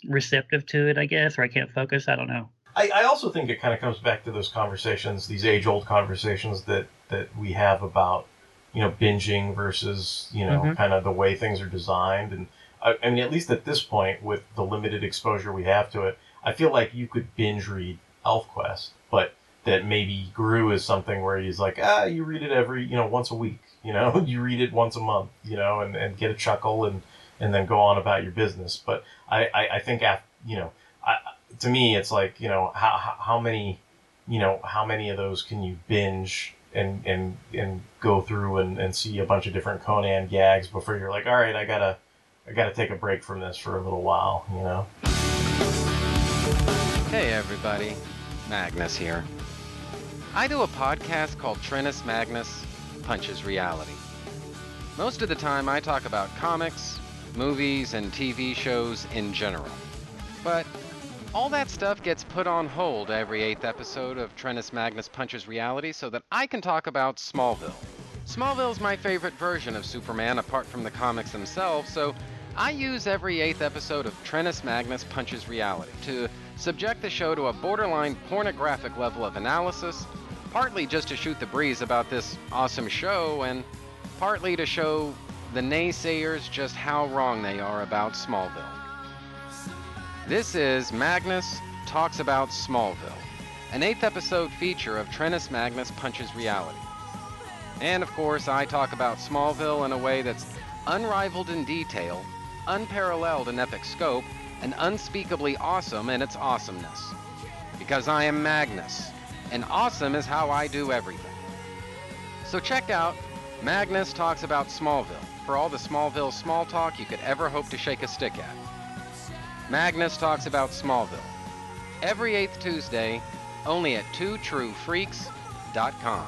receptive 0.08 0.66
to 0.68 0.88
it. 0.90 0.98
I 0.98 1.06
guess, 1.06 1.38
or 1.38 1.44
I 1.44 1.48
can't 1.48 1.72
focus. 1.72 2.08
I 2.08 2.16
don't 2.16 2.28
know. 2.28 2.50
I, 2.76 2.92
I 2.94 3.04
also 3.04 3.30
think 3.32 3.50
it 3.50 3.60
kind 3.60 3.74
of 3.74 3.80
comes 3.80 3.98
back 3.98 4.24
to 4.26 4.32
those 4.32 4.48
conversations, 4.50 5.28
these 5.28 5.44
age 5.44 5.66
old 5.66 5.86
conversations 5.86 6.64
that, 6.64 6.88
that 7.10 7.36
we 7.36 7.54
have 7.54 7.82
about, 7.82 8.28
you 8.74 8.82
know, 8.82 8.92
binging 8.92 9.56
versus, 9.56 10.30
you 10.32 10.46
know, 10.46 10.62
Mhm. 10.62 10.78
kind 10.78 10.94
of 10.94 11.04
the 11.04 11.12
way 11.12 11.36
things 11.36 11.62
are 11.62 11.66
designed. 11.68 12.32
And 12.32 12.48
I, 12.82 12.96
I 13.04 13.10
mean, 13.10 13.24
at 13.24 13.32
least 13.32 13.50
at 13.50 13.66
this 13.66 13.84
point, 13.84 14.22
with 14.22 14.44
the 14.56 14.64
limited 14.64 15.04
exposure 15.04 15.52
we 15.52 15.64
have 15.64 15.90
to 15.92 16.04
it, 16.04 16.20
I 16.44 16.54
feel 16.54 16.72
like 16.72 16.94
you 16.94 17.08
could 17.08 17.36
binge 17.36 17.68
read 17.68 17.98
ElfQuest, 18.26 18.90
but 19.10 19.34
that 19.70 19.86
maybe 19.86 20.32
Groo 20.36 20.74
is 20.74 20.84
something 20.84 21.22
where 21.22 21.38
he's 21.38 21.60
like, 21.60 21.78
ah, 21.82 22.06
you 22.06 22.24
read 22.24 22.42
it 22.42 22.52
every, 22.52 22.84
you 22.84 22.96
know, 22.96 23.06
once 23.06 23.30
a 23.30 23.36
week, 23.36 23.60
you 23.84 23.94
know, 23.94 24.24
you 24.26 24.42
read 24.42 24.60
it 24.60 24.74
once 24.74 24.96
a 24.96 25.00
month, 25.00 25.30
you 25.44 25.56
know, 25.56 25.82
and, 25.82 25.96
and 25.96 26.18
get 26.18 26.32
a 26.32 26.34
chuckle 26.34 26.86
and, 26.86 27.04
and 27.40 27.54
then 27.54 27.68
go 27.68 27.80
on 27.80 27.98
about 27.98 28.24
your 28.24 28.32
business. 28.32 28.82
But 28.84 29.04
I, 29.30 29.46
I, 29.54 29.68
I 29.76 29.80
think, 29.80 30.02
af 30.02 30.22
you 30.44 30.58
know, 30.58 30.72
I, 31.06 31.18
to 31.60 31.70
me, 31.70 31.96
it's 31.96 32.12
like, 32.12 32.40
you 32.40 32.48
know, 32.48 32.72
how, 32.74 32.98
how, 32.98 33.16
how 33.20 33.40
many, 33.40 33.80
you 34.28 34.40
know, 34.40 34.60
how 34.64 34.86
many 34.86 35.12
of 35.12 35.18
those 35.18 35.44
can 35.44 35.62
you 35.62 35.78
binge 35.88 36.56
and 36.72 37.04
and 37.06 37.36
and 37.52 37.82
go 38.00 38.22
through 38.22 38.58
and, 38.58 38.78
and 38.78 38.96
see 38.96 39.18
a 39.18 39.26
bunch 39.26 39.48
of 39.48 39.54
different 39.54 39.84
Conan 39.84 40.28
gags 40.28 40.68
before 40.68 40.98
you're 40.98 41.10
like, 41.10 41.26
all 41.26 41.36
right, 41.36 41.56
I 41.56 41.66
gotta 41.66 41.98
I 42.48 42.54
gotta 42.54 42.74
take 42.74 42.92
a 42.92 42.96
break 42.96 43.24
from 43.24 43.40
this 43.40 43.58
for 43.58 43.78
a 43.78 43.82
little 43.82 44.04
while, 44.04 44.46
you 44.52 44.62
know. 44.62 44.86
Hey 47.10 47.34
everybody, 47.34 47.96
Magnus 48.50 48.96
here. 48.96 49.24
I 50.40 50.48
do 50.48 50.62
a 50.62 50.68
podcast 50.70 51.38
called 51.38 51.58
Trennis 51.58 52.06
Magnus 52.06 52.66
Punches 53.04 53.44
Reality. 53.44 53.92
Most 54.98 55.22
of 55.22 55.28
the 55.28 55.36
time 55.36 55.68
I 55.68 55.82
talk 55.82 56.06
about 56.06 56.34
comics, 56.38 56.98
movies, 57.36 57.94
and 57.94 58.10
TV 58.14 58.56
shows 58.56 59.06
in 59.14 59.34
general. 59.34 59.68
But 60.42 60.66
all 61.34 61.50
that 61.50 61.70
stuff 61.70 62.02
gets 62.02 62.24
put 62.24 62.48
on 62.48 62.70
hold 62.70 63.12
every 63.12 63.44
eighth 63.44 63.66
episode 63.66 64.18
of 64.18 64.34
Trennis 64.38 64.72
Magnus 64.72 65.10
Punches 65.10 65.46
Reality 65.46 65.92
so 65.92 66.10
that 66.10 66.24
I 66.32 66.48
can 66.48 66.62
talk 66.62 66.88
about 66.88 67.18
Smallville. 67.18 67.74
Smallville's 68.26 68.80
my 68.80 68.96
favorite 68.96 69.34
version 69.34 69.76
of 69.76 69.86
Superman 69.86 70.40
apart 70.40 70.66
from 70.68 70.84
the 70.84 70.92
comics 70.92 71.32
themselves, 71.34 71.92
so 71.92 72.16
I 72.56 72.72
use 72.72 73.08
every 73.08 73.42
eighth 73.42 73.62
episode 73.62 74.06
of 74.06 74.14
Trennis 74.24 74.64
Magnus 74.64 75.04
Punches 75.04 75.50
Reality 75.50 75.92
to 76.04 76.30
subject 76.56 77.02
the 77.02 77.10
show 77.10 77.36
to 77.36 77.48
a 77.48 77.54
borderline 77.54 78.16
pornographic 78.30 78.98
level 78.98 79.26
of 79.26 79.36
analysis, 79.36 80.06
partly 80.52 80.88
just 80.88 81.08
to 81.08 81.16
shoot 81.16 81.40
the 81.40 81.46
breeze 81.46 81.82
about 81.82 82.10
this 82.10 82.38
awesome 82.52 82.88
show, 82.88 83.44
and 83.44 83.64
partly 84.20 84.56
to 84.56 84.66
show 84.66 85.14
the 85.54 85.60
naysayers 85.60 86.50
just 86.50 86.76
how 86.76 87.08
wrong 87.08 87.42
they 87.42 87.60
are 87.60 87.84
about 87.84 88.14
Smallville. 88.14 88.64
This 90.28 90.56
is 90.56 90.92
Magnus 90.92 91.60
Talks 91.86 92.20
About 92.20 92.50
Smallville, 92.50 93.18
an 93.72 93.84
eighth 93.84 94.04
episode 94.04 94.52
feature 94.54 94.98
of 94.98 95.08
Trennis 95.10 95.52
Magnus 95.52 95.92
Punches 95.92 96.36
Reality. 96.36 96.78
And 97.82 98.04
of 98.04 98.12
course, 98.12 98.48
I 98.48 98.66
talk 98.66 98.92
about 98.92 99.18
Smallville 99.18 99.86
in 99.86 99.92
a 99.92 99.98
way 99.98 100.22
that's 100.22 100.46
unrivaled 100.88 101.50
in 101.50 101.64
detail, 101.66 102.24
unparalleled 102.68 103.50
in 103.50 103.60
epic 103.60 103.86
scope, 103.86 104.26
and 104.62 104.74
unspeakably 104.80 105.56
awesome 105.58 106.10
in 106.10 106.22
its 106.22 106.36
awesomeness. 106.36 107.14
Because 107.78 108.08
I 108.08 108.26
am 108.26 108.44
Magnus, 108.44 109.10
and 109.52 109.64
awesome 109.70 110.16
is 110.16 110.26
how 110.26 110.50
I 110.50 110.68
do 110.68 110.92
everything. 110.92 111.32
So 112.46 112.60
check 112.60 112.90
out 112.90 113.16
Magnus 113.62 114.12
Talks 114.14 114.44
About 114.44 114.68
Smallville 114.68 115.24
for 115.46 115.58
all 115.58 115.70
the 115.70 115.78
Smallville 115.78 116.34
small 116.34 116.66
talk 116.66 117.00
you 117.00 117.06
could 117.06 117.20
ever 117.22 117.50
hope 117.50 117.70
to 117.70 117.78
shake 117.78 118.04
a 118.04 118.08
stick 118.08 118.34
at. 118.38 118.56
Magnus 119.70 120.18
Talks 120.18 120.46
About 120.46 120.72
Smallville. 120.72 121.20
Every 122.02 122.36
eighth 122.36 122.60
Tuesday, 122.60 123.22
only 123.66 123.96
at 123.96 124.04
twotruefreaks.com. 124.14 126.28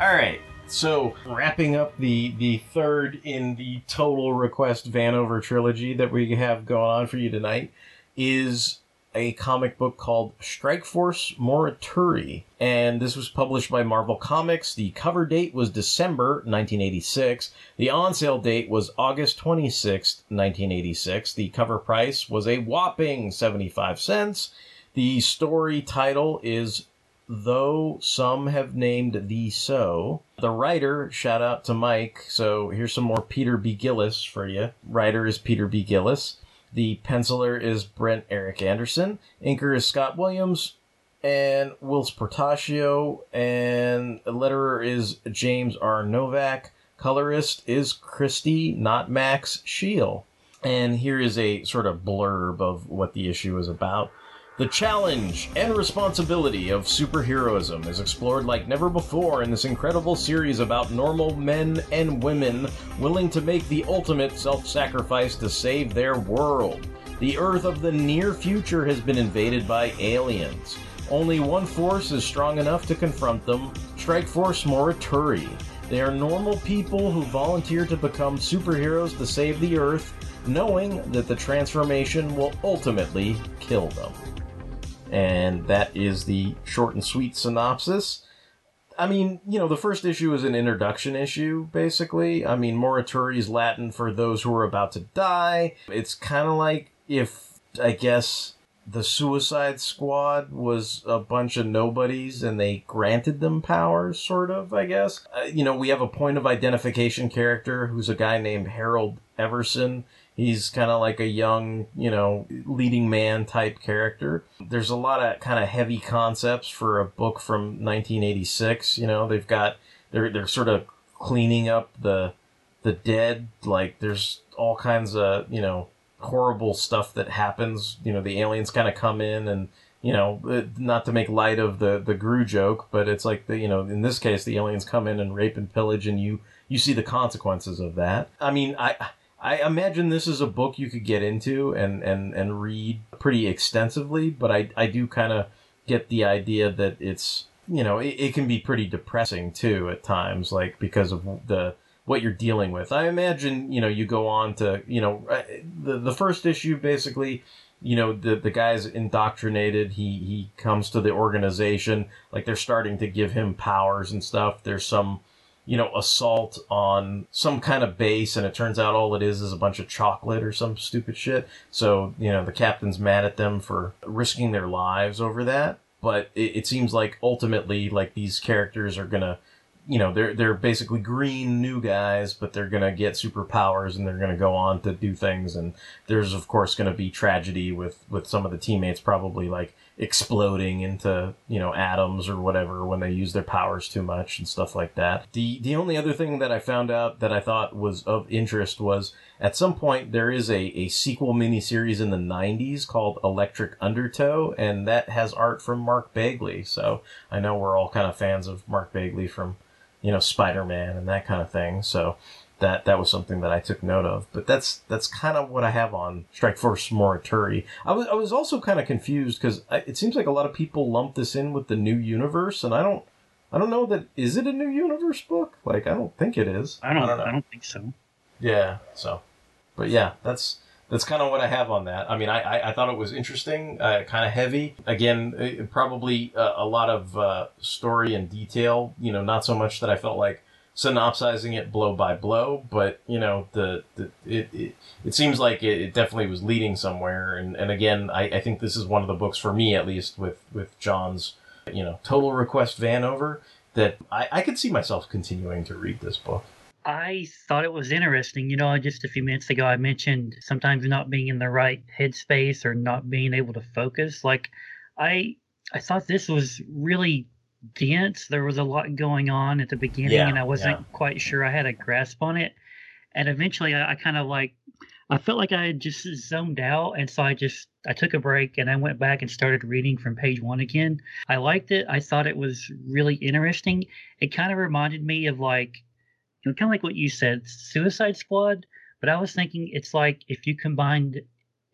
All 0.00 0.14
right. 0.14 0.40
So 0.72 1.14
wrapping 1.26 1.76
up 1.76 1.98
the 1.98 2.34
the 2.38 2.62
third 2.72 3.20
in 3.24 3.56
the 3.56 3.82
total 3.86 4.32
request 4.32 4.90
Vanover 4.90 5.42
trilogy 5.42 5.92
that 5.92 6.10
we 6.10 6.34
have 6.34 6.64
going 6.64 6.90
on 6.90 7.06
for 7.08 7.18
you 7.18 7.28
tonight 7.28 7.70
is 8.16 8.78
a 9.14 9.32
comic 9.32 9.76
book 9.76 9.98
called 9.98 10.32
Strike 10.40 10.86
Force 10.86 11.34
Morituri. 11.38 12.44
And 12.58 13.02
this 13.02 13.16
was 13.16 13.28
published 13.28 13.70
by 13.70 13.82
Marvel 13.82 14.16
Comics. 14.16 14.74
The 14.74 14.92
cover 14.92 15.26
date 15.26 15.52
was 15.54 15.68
December 15.68 16.36
1986. 16.36 17.52
The 17.76 17.90
on 17.90 18.14
sale 18.14 18.38
date 18.38 18.70
was 18.70 18.92
August 18.96 19.38
26th, 19.38 20.22
1986. 20.30 21.34
The 21.34 21.50
cover 21.50 21.78
price 21.78 22.30
was 22.30 22.48
a 22.48 22.60
whopping 22.60 23.30
75 23.30 24.00
cents. 24.00 24.54
The 24.94 25.20
story 25.20 25.82
title 25.82 26.40
is 26.42 26.86
Though 27.34 27.96
Some 28.02 28.48
Have 28.48 28.74
Named 28.74 29.26
Thee 29.26 29.48
So. 29.48 30.20
The 30.38 30.50
writer, 30.50 31.10
shout 31.10 31.40
out 31.40 31.64
to 31.64 31.72
Mike. 31.72 32.26
So 32.28 32.68
here's 32.68 32.92
some 32.92 33.04
more 33.04 33.22
Peter 33.22 33.56
B. 33.56 33.72
Gillis 33.72 34.22
for 34.22 34.46
you. 34.46 34.72
Writer 34.86 35.26
is 35.26 35.38
Peter 35.38 35.66
B. 35.66 35.82
Gillis. 35.82 36.36
The 36.74 37.00
penciler 37.02 37.58
is 37.58 37.84
Brent 37.84 38.26
Eric 38.28 38.60
Anderson. 38.60 39.18
Inker 39.42 39.74
is 39.74 39.86
Scott 39.86 40.18
Williams 40.18 40.74
and 41.22 41.72
Whilce 41.80 42.14
Portacio. 42.14 43.20
And 43.32 44.22
letterer 44.24 44.86
is 44.86 45.16
James 45.30 45.74
R. 45.78 46.02
Novak. 46.02 46.72
Colorist 46.98 47.62
is 47.66 47.94
Christy, 47.94 48.72
not 48.72 49.10
Max 49.10 49.62
Shield. 49.64 50.24
And 50.62 50.98
here 50.98 51.18
is 51.18 51.38
a 51.38 51.64
sort 51.64 51.86
of 51.86 52.04
blurb 52.04 52.60
of 52.60 52.90
what 52.90 53.14
the 53.14 53.30
issue 53.30 53.56
is 53.56 53.68
about. 53.68 54.10
The 54.58 54.66
challenge 54.66 55.48
and 55.56 55.74
responsibility 55.74 56.68
of 56.68 56.84
superheroism 56.84 57.86
is 57.86 58.00
explored 58.00 58.44
like 58.44 58.68
never 58.68 58.90
before 58.90 59.42
in 59.42 59.50
this 59.50 59.64
incredible 59.64 60.14
series 60.14 60.58
about 60.58 60.90
normal 60.90 61.34
men 61.36 61.82
and 61.90 62.22
women 62.22 62.68
willing 62.98 63.30
to 63.30 63.40
make 63.40 63.66
the 63.70 63.82
ultimate 63.88 64.38
self 64.38 64.66
sacrifice 64.66 65.36
to 65.36 65.48
save 65.48 65.94
their 65.94 66.18
world. 66.18 66.86
The 67.18 67.38
Earth 67.38 67.64
of 67.64 67.80
the 67.80 67.92
near 67.92 68.34
future 68.34 68.84
has 68.84 69.00
been 69.00 69.16
invaded 69.16 69.66
by 69.66 69.94
aliens. 69.98 70.76
Only 71.10 71.40
one 71.40 71.64
force 71.64 72.12
is 72.12 72.22
strong 72.22 72.58
enough 72.58 72.84
to 72.88 72.94
confront 72.94 73.46
them 73.46 73.72
Strike 73.96 74.28
Force 74.28 74.64
Morituri. 74.64 75.48
They 75.88 76.02
are 76.02 76.12
normal 76.12 76.58
people 76.58 77.10
who 77.10 77.22
volunteer 77.22 77.86
to 77.86 77.96
become 77.96 78.36
superheroes 78.36 79.16
to 79.16 79.26
save 79.26 79.60
the 79.60 79.78
Earth, 79.78 80.12
knowing 80.46 81.00
that 81.10 81.26
the 81.26 81.36
transformation 81.36 82.36
will 82.36 82.52
ultimately 82.62 83.34
kill 83.58 83.88
them 83.88 84.12
and 85.12 85.66
that 85.68 85.94
is 85.94 86.24
the 86.24 86.54
short 86.64 86.94
and 86.94 87.04
sweet 87.04 87.36
synopsis. 87.36 88.22
I 88.98 89.06
mean, 89.06 89.40
you 89.46 89.58
know, 89.58 89.68
the 89.68 89.76
first 89.76 90.04
issue 90.04 90.34
is 90.34 90.44
an 90.44 90.54
introduction 90.54 91.14
issue, 91.14 91.68
basically. 91.72 92.46
I 92.46 92.56
mean, 92.56 92.76
Morituri 92.76 93.36
is 93.36 93.48
Latin 93.48 93.92
for 93.92 94.12
those 94.12 94.42
who 94.42 94.54
are 94.54 94.64
about 94.64 94.92
to 94.92 95.00
die. 95.00 95.76
It's 95.88 96.14
kind 96.14 96.48
of 96.48 96.54
like 96.54 96.90
if, 97.08 97.60
I 97.80 97.92
guess, 97.92 98.54
the 98.86 99.04
Suicide 99.04 99.80
Squad 99.80 100.50
was 100.50 101.02
a 101.06 101.18
bunch 101.18 101.56
of 101.56 101.66
nobodies 101.66 102.42
and 102.42 102.58
they 102.58 102.84
granted 102.86 103.40
them 103.40 103.62
powers, 103.62 104.18
sort 104.18 104.50
of, 104.50 104.72
I 104.74 104.86
guess. 104.86 105.26
Uh, 105.34 105.42
you 105.44 105.64
know, 105.64 105.76
we 105.76 105.88
have 105.88 106.00
a 106.00 106.08
point 106.08 106.36
of 106.36 106.46
identification 106.46 107.28
character 107.28 107.86
who's 107.86 108.08
a 108.08 108.14
guy 108.14 108.38
named 108.38 108.68
Harold 108.68 109.18
Everson. 109.38 110.04
He's 110.36 110.70
kind 110.70 110.90
of 110.90 111.00
like 111.00 111.20
a 111.20 111.26
young, 111.26 111.86
you 111.94 112.10
know, 112.10 112.46
leading 112.64 113.10
man 113.10 113.44
type 113.44 113.80
character. 113.80 114.44
There's 114.60 114.90
a 114.90 114.96
lot 114.96 115.22
of 115.22 115.40
kind 115.40 115.62
of 115.62 115.68
heavy 115.68 115.98
concepts 115.98 116.68
for 116.68 117.00
a 117.00 117.04
book 117.04 117.38
from 117.38 117.84
1986. 117.84 118.96
You 118.96 119.06
know, 119.06 119.28
they've 119.28 119.46
got 119.46 119.76
they're 120.10 120.30
they're 120.30 120.46
sort 120.46 120.68
of 120.68 120.86
cleaning 121.18 121.68
up 121.68 121.90
the 122.00 122.32
the 122.82 122.92
dead. 122.92 123.48
Like 123.64 123.98
there's 123.98 124.40
all 124.56 124.76
kinds 124.76 125.14
of 125.14 125.52
you 125.52 125.60
know 125.60 125.88
horrible 126.20 126.72
stuff 126.74 127.12
that 127.14 127.28
happens. 127.28 127.98
You 128.02 128.14
know, 128.14 128.22
the 128.22 128.40
aliens 128.40 128.70
kind 128.70 128.88
of 128.88 128.94
come 128.94 129.20
in 129.20 129.48
and 129.48 129.68
you 130.02 130.12
know, 130.12 130.40
uh, 130.48 130.62
not 130.76 131.04
to 131.04 131.12
make 131.12 131.28
light 131.28 131.60
of 131.60 131.78
the 131.78 131.98
the 131.98 132.14
Groo 132.14 132.44
joke, 132.44 132.88
but 132.90 133.08
it's 133.08 133.24
like 133.24 133.46
the 133.46 133.58
you 133.58 133.68
know 133.68 133.82
in 133.82 134.02
this 134.02 134.18
case 134.18 134.44
the 134.44 134.56
aliens 134.56 134.84
come 134.84 135.06
in 135.06 135.20
and 135.20 135.34
rape 135.34 135.56
and 135.56 135.72
pillage, 135.72 136.06
and 136.06 136.20
you 136.20 136.40
you 136.68 136.76
see 136.76 136.92
the 136.92 137.02
consequences 137.02 137.78
of 137.78 137.94
that. 137.94 138.28
I 138.40 138.50
mean, 138.50 138.74
I 138.78 138.96
I 139.42 139.56
imagine 139.56 140.08
this 140.08 140.28
is 140.28 140.40
a 140.40 140.46
book 140.46 140.78
you 140.78 140.88
could 140.88 141.04
get 141.04 141.24
into 141.24 141.72
and, 141.72 142.00
and, 142.04 142.32
and 142.32 142.62
read 142.62 143.00
pretty 143.18 143.48
extensively, 143.48 144.30
but 144.30 144.52
I, 144.52 144.70
I 144.76 144.86
do 144.86 145.08
kind 145.08 145.32
of 145.32 145.46
get 145.88 146.08
the 146.08 146.24
idea 146.24 146.70
that 146.70 146.96
it's, 147.00 147.46
you 147.66 147.82
know, 147.82 147.98
it, 147.98 148.14
it 148.18 148.34
can 148.34 148.46
be 148.46 148.60
pretty 148.60 148.86
depressing 148.86 149.50
too 149.50 149.90
at 149.90 150.04
times, 150.04 150.52
like 150.52 150.78
because 150.78 151.10
of 151.10 151.24
the, 151.48 151.74
what 152.04 152.22
you're 152.22 152.32
dealing 152.32 152.70
with. 152.70 152.92
I 152.92 153.08
imagine, 153.08 153.72
you 153.72 153.80
know, 153.80 153.88
you 153.88 154.06
go 154.06 154.28
on 154.28 154.54
to, 154.54 154.82
you 154.86 155.00
know, 155.00 155.26
the, 155.82 155.98
the 155.98 156.14
first 156.14 156.46
issue 156.46 156.76
basically, 156.76 157.42
you 157.80 157.96
know, 157.96 158.12
the, 158.12 158.36
the 158.36 158.50
guy's 158.50 158.86
indoctrinated. 158.86 159.94
He, 159.94 160.18
he 160.18 160.50
comes 160.56 160.88
to 160.90 161.00
the 161.00 161.10
organization, 161.10 162.06
like 162.30 162.44
they're 162.44 162.54
starting 162.54 162.96
to 162.98 163.08
give 163.08 163.32
him 163.32 163.54
powers 163.54 164.12
and 164.12 164.22
stuff. 164.22 164.62
There's 164.62 164.86
some, 164.86 165.18
you 165.64 165.76
know, 165.76 165.94
assault 165.94 166.58
on 166.70 167.26
some 167.30 167.60
kind 167.60 167.84
of 167.84 167.96
base, 167.96 168.36
and 168.36 168.44
it 168.44 168.54
turns 168.54 168.78
out 168.78 168.94
all 168.94 169.14
it 169.14 169.22
is 169.22 169.40
is 169.40 169.52
a 169.52 169.56
bunch 169.56 169.78
of 169.78 169.88
chocolate 169.88 170.42
or 170.42 170.52
some 170.52 170.76
stupid 170.76 171.16
shit. 171.16 171.48
So, 171.70 172.14
you 172.18 172.32
know, 172.32 172.44
the 172.44 172.52
captain's 172.52 172.98
mad 172.98 173.24
at 173.24 173.36
them 173.36 173.60
for 173.60 173.94
risking 174.04 174.50
their 174.50 174.66
lives 174.66 175.20
over 175.20 175.44
that. 175.44 175.78
But 176.00 176.30
it, 176.34 176.56
it 176.56 176.66
seems 176.66 176.92
like 176.92 177.18
ultimately, 177.22 177.88
like 177.88 178.14
these 178.14 178.40
characters 178.40 178.98
are 178.98 179.06
gonna, 179.06 179.38
you 179.86 180.00
know, 180.00 180.12
they're 180.12 180.34
they're 180.34 180.54
basically 180.54 180.98
green 180.98 181.62
new 181.62 181.80
guys, 181.80 182.34
but 182.34 182.52
they're 182.52 182.68
gonna 182.68 182.90
get 182.90 183.14
superpowers 183.14 183.94
and 183.96 184.04
they're 184.04 184.18
gonna 184.18 184.36
go 184.36 184.56
on 184.56 184.80
to 184.80 184.92
do 184.92 185.14
things. 185.14 185.54
And 185.54 185.74
there's 186.08 186.34
of 186.34 186.48
course 186.48 186.74
gonna 186.74 186.92
be 186.92 187.08
tragedy 187.08 187.70
with 187.70 188.04
with 188.10 188.26
some 188.26 188.44
of 188.44 188.50
the 188.50 188.58
teammates 188.58 189.00
probably 189.00 189.48
like 189.48 189.76
exploding 189.98 190.80
into 190.80 191.34
you 191.48 191.58
know 191.58 191.74
atoms 191.74 192.28
or 192.28 192.36
whatever 192.36 192.84
when 192.84 193.00
they 193.00 193.10
use 193.10 193.32
their 193.32 193.42
powers 193.42 193.88
too 193.88 194.02
much 194.02 194.38
and 194.38 194.48
stuff 194.48 194.74
like 194.74 194.94
that. 194.94 195.26
The 195.32 195.60
the 195.60 195.76
only 195.76 195.96
other 195.96 196.12
thing 196.12 196.38
that 196.38 196.50
I 196.50 196.58
found 196.58 196.90
out 196.90 197.20
that 197.20 197.32
I 197.32 197.40
thought 197.40 197.76
was 197.76 198.02
of 198.04 198.30
interest 198.30 198.80
was 198.80 199.14
at 199.40 199.56
some 199.56 199.74
point 199.74 200.12
there 200.12 200.30
is 200.30 200.50
a, 200.50 200.60
a 200.60 200.88
sequel 200.88 201.34
miniseries 201.34 202.00
in 202.00 202.10
the 202.10 202.16
90s 202.16 202.86
called 202.86 203.18
Electric 203.22 203.76
Undertow 203.80 204.54
and 204.56 204.88
that 204.88 205.10
has 205.10 205.32
art 205.32 205.60
from 205.60 205.80
Mark 205.80 206.14
Bagley. 206.14 206.62
So 206.64 207.02
I 207.30 207.40
know 207.40 207.56
we're 207.56 207.76
all 207.76 207.90
kind 207.90 208.06
of 208.06 208.16
fans 208.16 208.46
of 208.46 208.66
Mark 208.68 208.92
Bagley 208.92 209.28
from 209.28 209.56
you 210.00 210.10
know 210.10 210.20
Spider-Man 210.20 210.96
and 210.96 211.08
that 211.08 211.26
kind 211.26 211.42
of 211.42 211.50
thing. 211.50 211.82
So 211.82 212.16
that 212.62 212.86
that 212.86 212.98
was 212.98 213.10
something 213.10 213.40
that 213.40 213.52
I 213.52 213.60
took 213.60 213.82
note 213.82 214.06
of. 214.06 214.26
But 214.32 214.46
that's 214.46 214.80
that's 214.88 215.06
kind 215.06 215.36
of 215.36 215.50
what 215.50 215.64
I 215.64 215.70
have 215.70 215.92
on 215.92 216.24
Strike 216.32 216.56
Force 216.56 216.88
Morituri. 216.88 217.64
I 217.84 217.92
was 217.92 218.06
I 218.06 218.14
was 218.14 218.32
also 218.32 218.60
kind 218.60 218.80
of 218.80 218.86
confused 218.86 219.40
because 219.40 219.62
it 219.70 219.98
seems 219.98 220.14
like 220.14 220.26
a 220.26 220.32
lot 220.32 220.46
of 220.46 220.54
people 220.54 220.90
lump 220.90 221.14
this 221.16 221.36
in 221.36 221.52
with 221.52 221.68
the 221.68 221.76
new 221.76 221.96
universe, 221.96 222.64
and 222.64 222.72
I 222.72 222.82
don't 222.82 223.04
I 223.52 223.58
don't 223.58 223.68
know 223.68 223.84
that 223.86 224.06
is 224.16 224.36
it 224.36 224.46
a 224.46 224.52
new 224.52 224.68
universe 224.68 225.20
book? 225.20 225.58
Like 225.64 225.86
I 225.86 225.90
don't 225.90 226.16
think 226.16 226.38
it 226.38 226.48
is. 226.48 226.78
I 226.82 226.94
don't. 226.94 227.02
I 227.02 227.06
don't, 227.16 227.20
I 227.20 227.32
don't 227.32 227.46
think 227.50 227.64
so. 227.64 227.92
Yeah. 228.40 228.78
So, 228.94 229.20
but 229.76 229.90
yeah, 229.90 230.12
that's 230.22 230.58
that's 230.88 231.04
kind 231.04 231.20
of 231.20 231.30
what 231.30 231.40
I 231.40 231.48
have 231.48 231.70
on 231.70 231.86
that. 231.86 232.10
I 232.10 232.16
mean, 232.16 232.28
I 232.28 232.40
I, 232.40 232.70
I 232.70 232.72
thought 232.72 232.88
it 232.88 232.96
was 232.96 233.12
interesting, 233.12 233.80
uh, 233.80 234.04
kind 234.06 234.24
of 234.24 234.32
heavy. 234.32 234.76
Again, 234.86 235.34
it, 235.36 235.70
probably 235.70 236.32
uh, 236.36 236.54
a 236.56 236.64
lot 236.64 236.88
of 236.88 237.18
uh, 237.18 237.48
story 237.60 238.14
and 238.14 238.30
detail. 238.30 238.94
You 239.00 239.12
know, 239.12 239.22
not 239.24 239.44
so 239.44 239.54
much 239.54 239.80
that 239.80 239.90
I 239.90 239.96
felt 239.96 240.16
like 240.16 240.42
synopsizing 240.74 241.52
it 241.52 241.70
blow 241.70 241.94
by 241.94 242.14
blow, 242.14 242.64
but 242.70 243.00
you 243.06 243.18
know, 243.18 243.48
the, 243.52 243.84
the 243.96 244.10
it, 244.26 244.48
it, 244.52 244.76
it 245.04 245.14
seems 245.14 245.38
like 245.38 245.62
it, 245.62 245.80
it 245.80 245.94
definitely 245.94 246.26
was 246.26 246.42
leading 246.42 246.76
somewhere. 246.76 247.36
And, 247.36 247.56
and 247.56 247.70
again, 247.70 248.10
I, 248.10 248.22
I 248.24 248.40
think 248.40 248.60
this 248.60 248.76
is 248.76 248.86
one 248.86 249.02
of 249.02 249.08
the 249.08 249.14
books 249.14 249.38
for 249.38 249.52
me, 249.52 249.74
at 249.74 249.86
least 249.86 250.18
with, 250.18 250.38
with 250.52 250.78
John's, 250.78 251.34
you 251.70 251.84
know, 251.84 252.00
Total 252.02 252.32
Request 252.32 252.80
Vanover 252.80 253.40
that 253.74 253.98
I, 254.10 254.28
I 254.32 254.42
could 254.42 254.58
see 254.58 254.70
myself 254.70 255.08
continuing 255.08 255.64
to 255.64 255.74
read 255.74 256.00
this 256.00 256.16
book. 256.16 256.44
I 256.84 257.28
thought 257.46 257.64
it 257.64 257.72
was 257.72 257.92
interesting. 257.92 258.50
You 258.50 258.56
know, 258.56 258.76
just 258.78 259.04
a 259.04 259.08
few 259.08 259.22
minutes 259.22 259.50
ago, 259.50 259.64
I 259.64 259.76
mentioned 259.76 260.36
sometimes 260.40 260.84
not 260.84 261.10
being 261.10 261.28
in 261.28 261.38
the 261.38 261.48
right 261.48 261.82
headspace 261.98 262.64
or 262.64 262.74
not 262.74 263.08
being 263.08 263.34
able 263.34 263.52
to 263.54 263.62
focus. 263.74 264.24
Like, 264.24 264.50
I 264.98 265.36
I 265.72 265.78
thought 265.78 266.06
this 266.06 266.28
was 266.28 266.60
really 266.68 267.28
dense. 267.74 268.26
There 268.28 268.44
was 268.44 268.58
a 268.58 268.64
lot 268.64 268.96
going 268.96 269.30
on 269.30 269.60
at 269.60 269.68
the 269.68 269.76
beginning, 269.76 270.12
Yeah, 270.12 270.28
and 270.28 270.38
I 270.38 270.44
wasn't 270.44 270.80
yeah. 270.80 270.84
quite 270.92 271.20
sure 271.20 271.44
I 271.44 271.50
had 271.50 271.66
a 271.66 271.72
grasp 271.72 272.22
on 272.22 272.36
it. 272.36 272.54
And 273.14 273.28
eventually, 273.28 273.74
I, 273.74 273.92
I 273.92 273.94
kind 273.94 274.16
of 274.16 274.26
like, 274.26 274.54
I 275.10 275.18
felt 275.18 275.38
like 275.38 275.52
I 275.52 275.66
had 275.66 275.80
just 275.80 276.06
zoned 276.26 276.60
out, 276.60 276.92
and 276.92 277.08
so 277.08 277.22
I 277.22 277.34
just 277.34 277.68
I 277.86 277.92
took 277.92 278.14
a 278.14 278.18
break 278.18 278.58
and 278.58 278.70
I 278.70 278.76
went 278.76 278.98
back 278.98 279.22
and 279.22 279.30
started 279.30 279.64
reading 279.64 279.98
from 279.98 280.16
page 280.16 280.40
one 280.40 280.60
again. 280.60 281.00
I 281.28 281.36
liked 281.36 281.70
it. 281.70 281.86
I 281.88 282.00
thought 282.00 282.26
it 282.26 282.36
was 282.36 282.70
really 282.88 283.16
interesting. 283.16 283.84
It 284.20 284.34
kind 284.34 284.52
of 284.52 284.58
reminded 284.58 285.04
me 285.04 285.26
of 285.26 285.40
like, 285.40 285.76
you 286.44 286.50
know, 286.50 286.54
kind 286.54 286.70
of 286.70 286.72
like 286.72 286.82
what 286.82 286.94
you 286.94 287.08
said, 287.08 287.42
Suicide 287.44 288.16
Squad. 288.16 288.66
But 289.00 289.08
I 289.08 289.20
was 289.20 289.32
thinking 289.32 289.68
it's 289.72 289.92
like 289.92 290.22
if 290.28 290.46
you 290.46 290.56
combined 290.56 291.20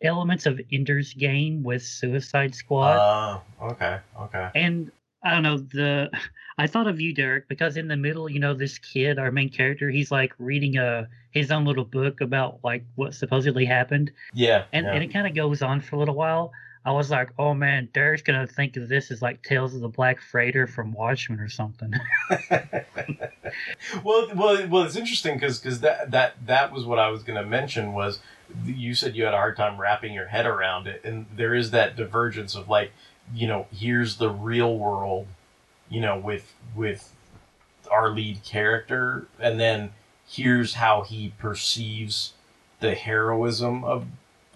elements 0.01 0.45
of 0.45 0.59
Ender's 0.71 1.13
Game 1.13 1.63
with 1.63 1.83
Suicide 1.83 2.55
Squad. 2.55 2.97
Uh, 2.97 3.39
okay, 3.71 3.99
okay. 4.19 4.49
And 4.55 4.91
I 5.23 5.31
don't 5.31 5.43
know 5.43 5.57
the 5.57 6.09
I 6.57 6.67
thought 6.67 6.87
of 6.87 6.99
you, 6.99 7.13
Derek, 7.13 7.47
because 7.47 7.77
in 7.77 7.87
the 7.87 7.95
middle, 7.95 8.29
you 8.29 8.39
know, 8.39 8.53
this 8.53 8.77
kid, 8.77 9.17
our 9.17 9.31
main 9.31 9.49
character, 9.49 9.89
he's 9.89 10.11
like 10.11 10.33
reading 10.39 10.77
a 10.77 11.07
his 11.31 11.51
own 11.51 11.65
little 11.65 11.85
book 11.85 12.21
about 12.21 12.59
like 12.63 12.83
what 12.95 13.13
supposedly 13.13 13.65
happened. 13.65 14.11
Yeah. 14.33 14.65
And 14.73 14.85
yeah. 14.85 14.93
and 14.93 15.03
it 15.03 15.13
kind 15.13 15.27
of 15.27 15.35
goes 15.35 15.61
on 15.61 15.81
for 15.81 15.95
a 15.95 15.99
little 15.99 16.15
while. 16.15 16.51
I 16.85 16.91
was 16.91 17.11
like, 17.11 17.31
oh 17.37 17.53
man, 17.53 17.89
Derek's 17.93 18.21
gonna 18.23 18.47
think 18.47 18.77
of 18.77 18.87
this 18.87 19.11
as 19.11 19.21
like 19.21 19.43
Tales 19.43 19.75
of 19.75 19.81
the 19.81 19.89
Black 19.89 20.21
Freighter 20.21 20.67
from 20.67 20.93
Watchmen 20.93 21.39
or 21.39 21.49
something. 21.49 21.93
well, 24.03 24.29
well, 24.35 24.67
well. 24.67 24.83
It's 24.83 24.95
interesting 24.95 25.35
because 25.35 25.61
that 25.81 26.11
that 26.11 26.45
that 26.45 26.71
was 26.71 26.85
what 26.85 26.99
I 26.99 27.09
was 27.09 27.23
going 27.23 27.41
to 27.41 27.47
mention 27.47 27.93
was 27.93 28.19
you 28.65 28.95
said 28.95 29.15
you 29.15 29.25
had 29.25 29.33
a 29.33 29.37
hard 29.37 29.57
time 29.57 29.79
wrapping 29.79 30.13
your 30.13 30.27
head 30.27 30.45
around 30.45 30.87
it, 30.87 31.03
and 31.03 31.25
there 31.35 31.53
is 31.53 31.71
that 31.71 31.95
divergence 31.95 32.55
of 32.55 32.69
like, 32.69 32.91
you 33.33 33.47
know, 33.47 33.67
here's 33.71 34.17
the 34.17 34.29
real 34.29 34.77
world, 34.77 35.27
you 35.89 36.01
know, 36.01 36.17
with 36.17 36.53
with 36.75 37.13
our 37.91 38.09
lead 38.09 38.43
character, 38.43 39.27
and 39.39 39.59
then 39.59 39.91
here's 40.27 40.75
how 40.75 41.01
he 41.01 41.33
perceives 41.39 42.33
the 42.79 42.95
heroism 42.95 43.83
of 43.83 44.05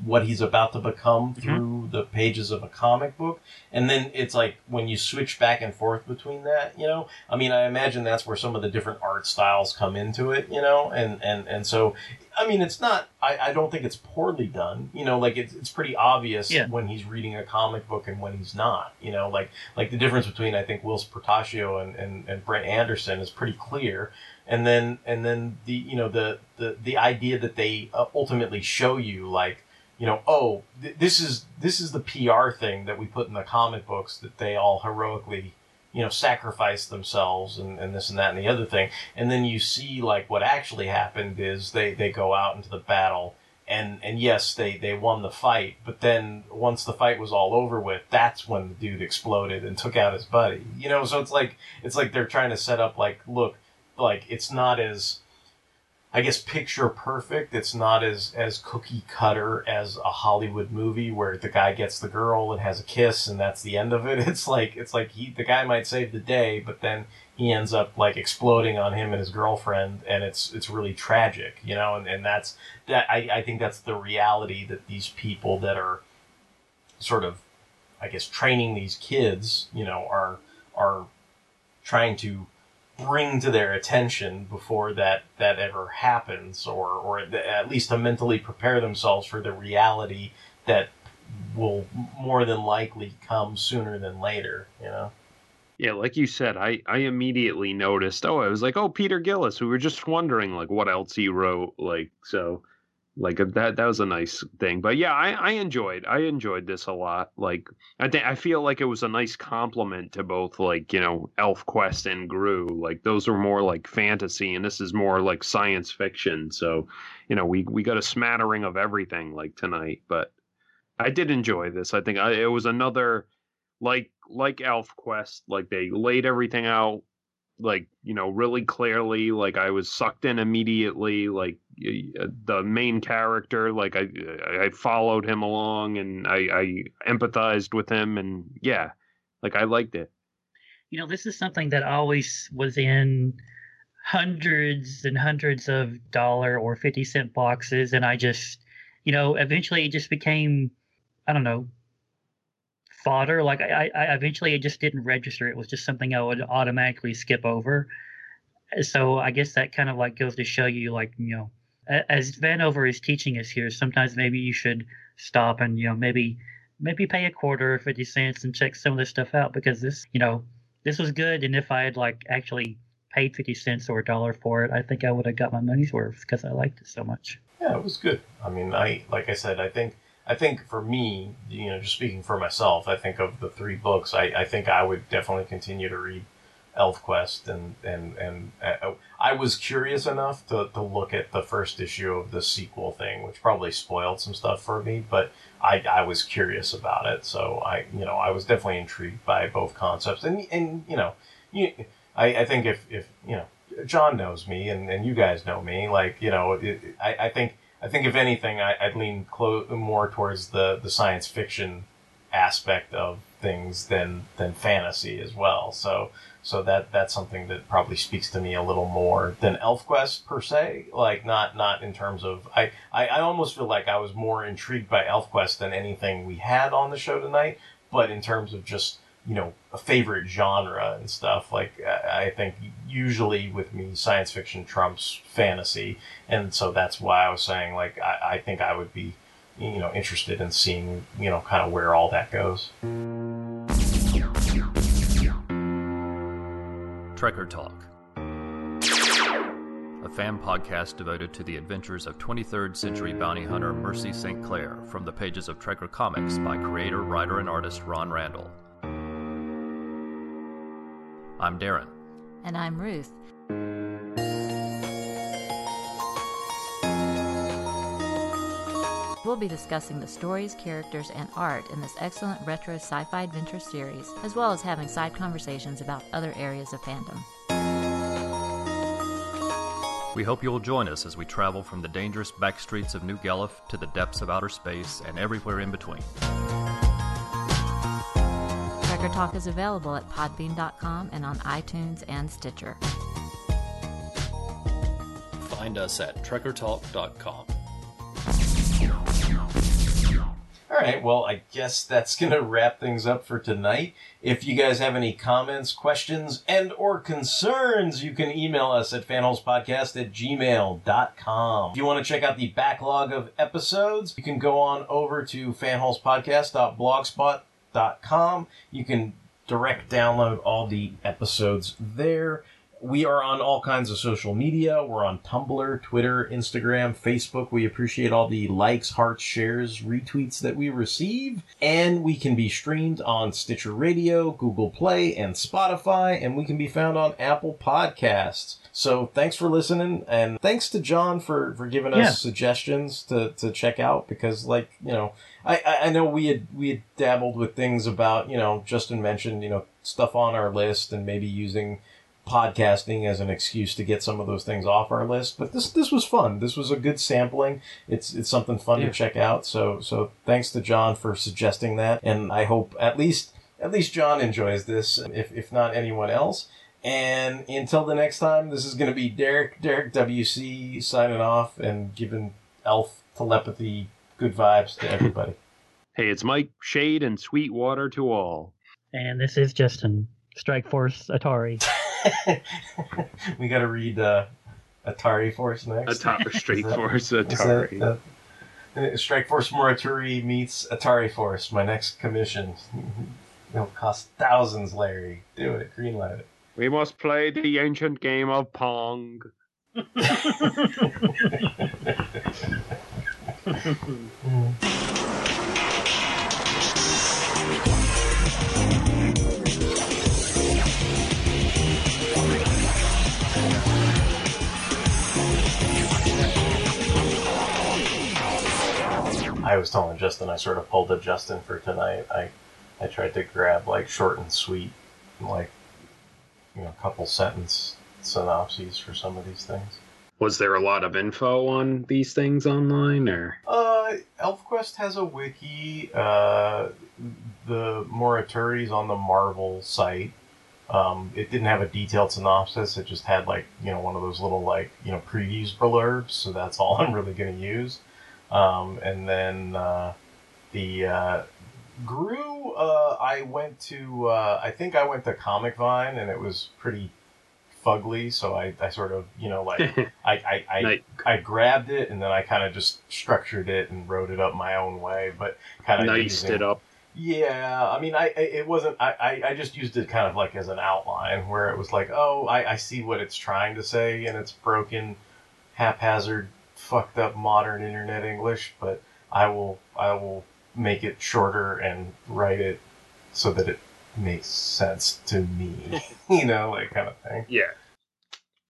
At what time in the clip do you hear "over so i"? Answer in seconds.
157.46-159.32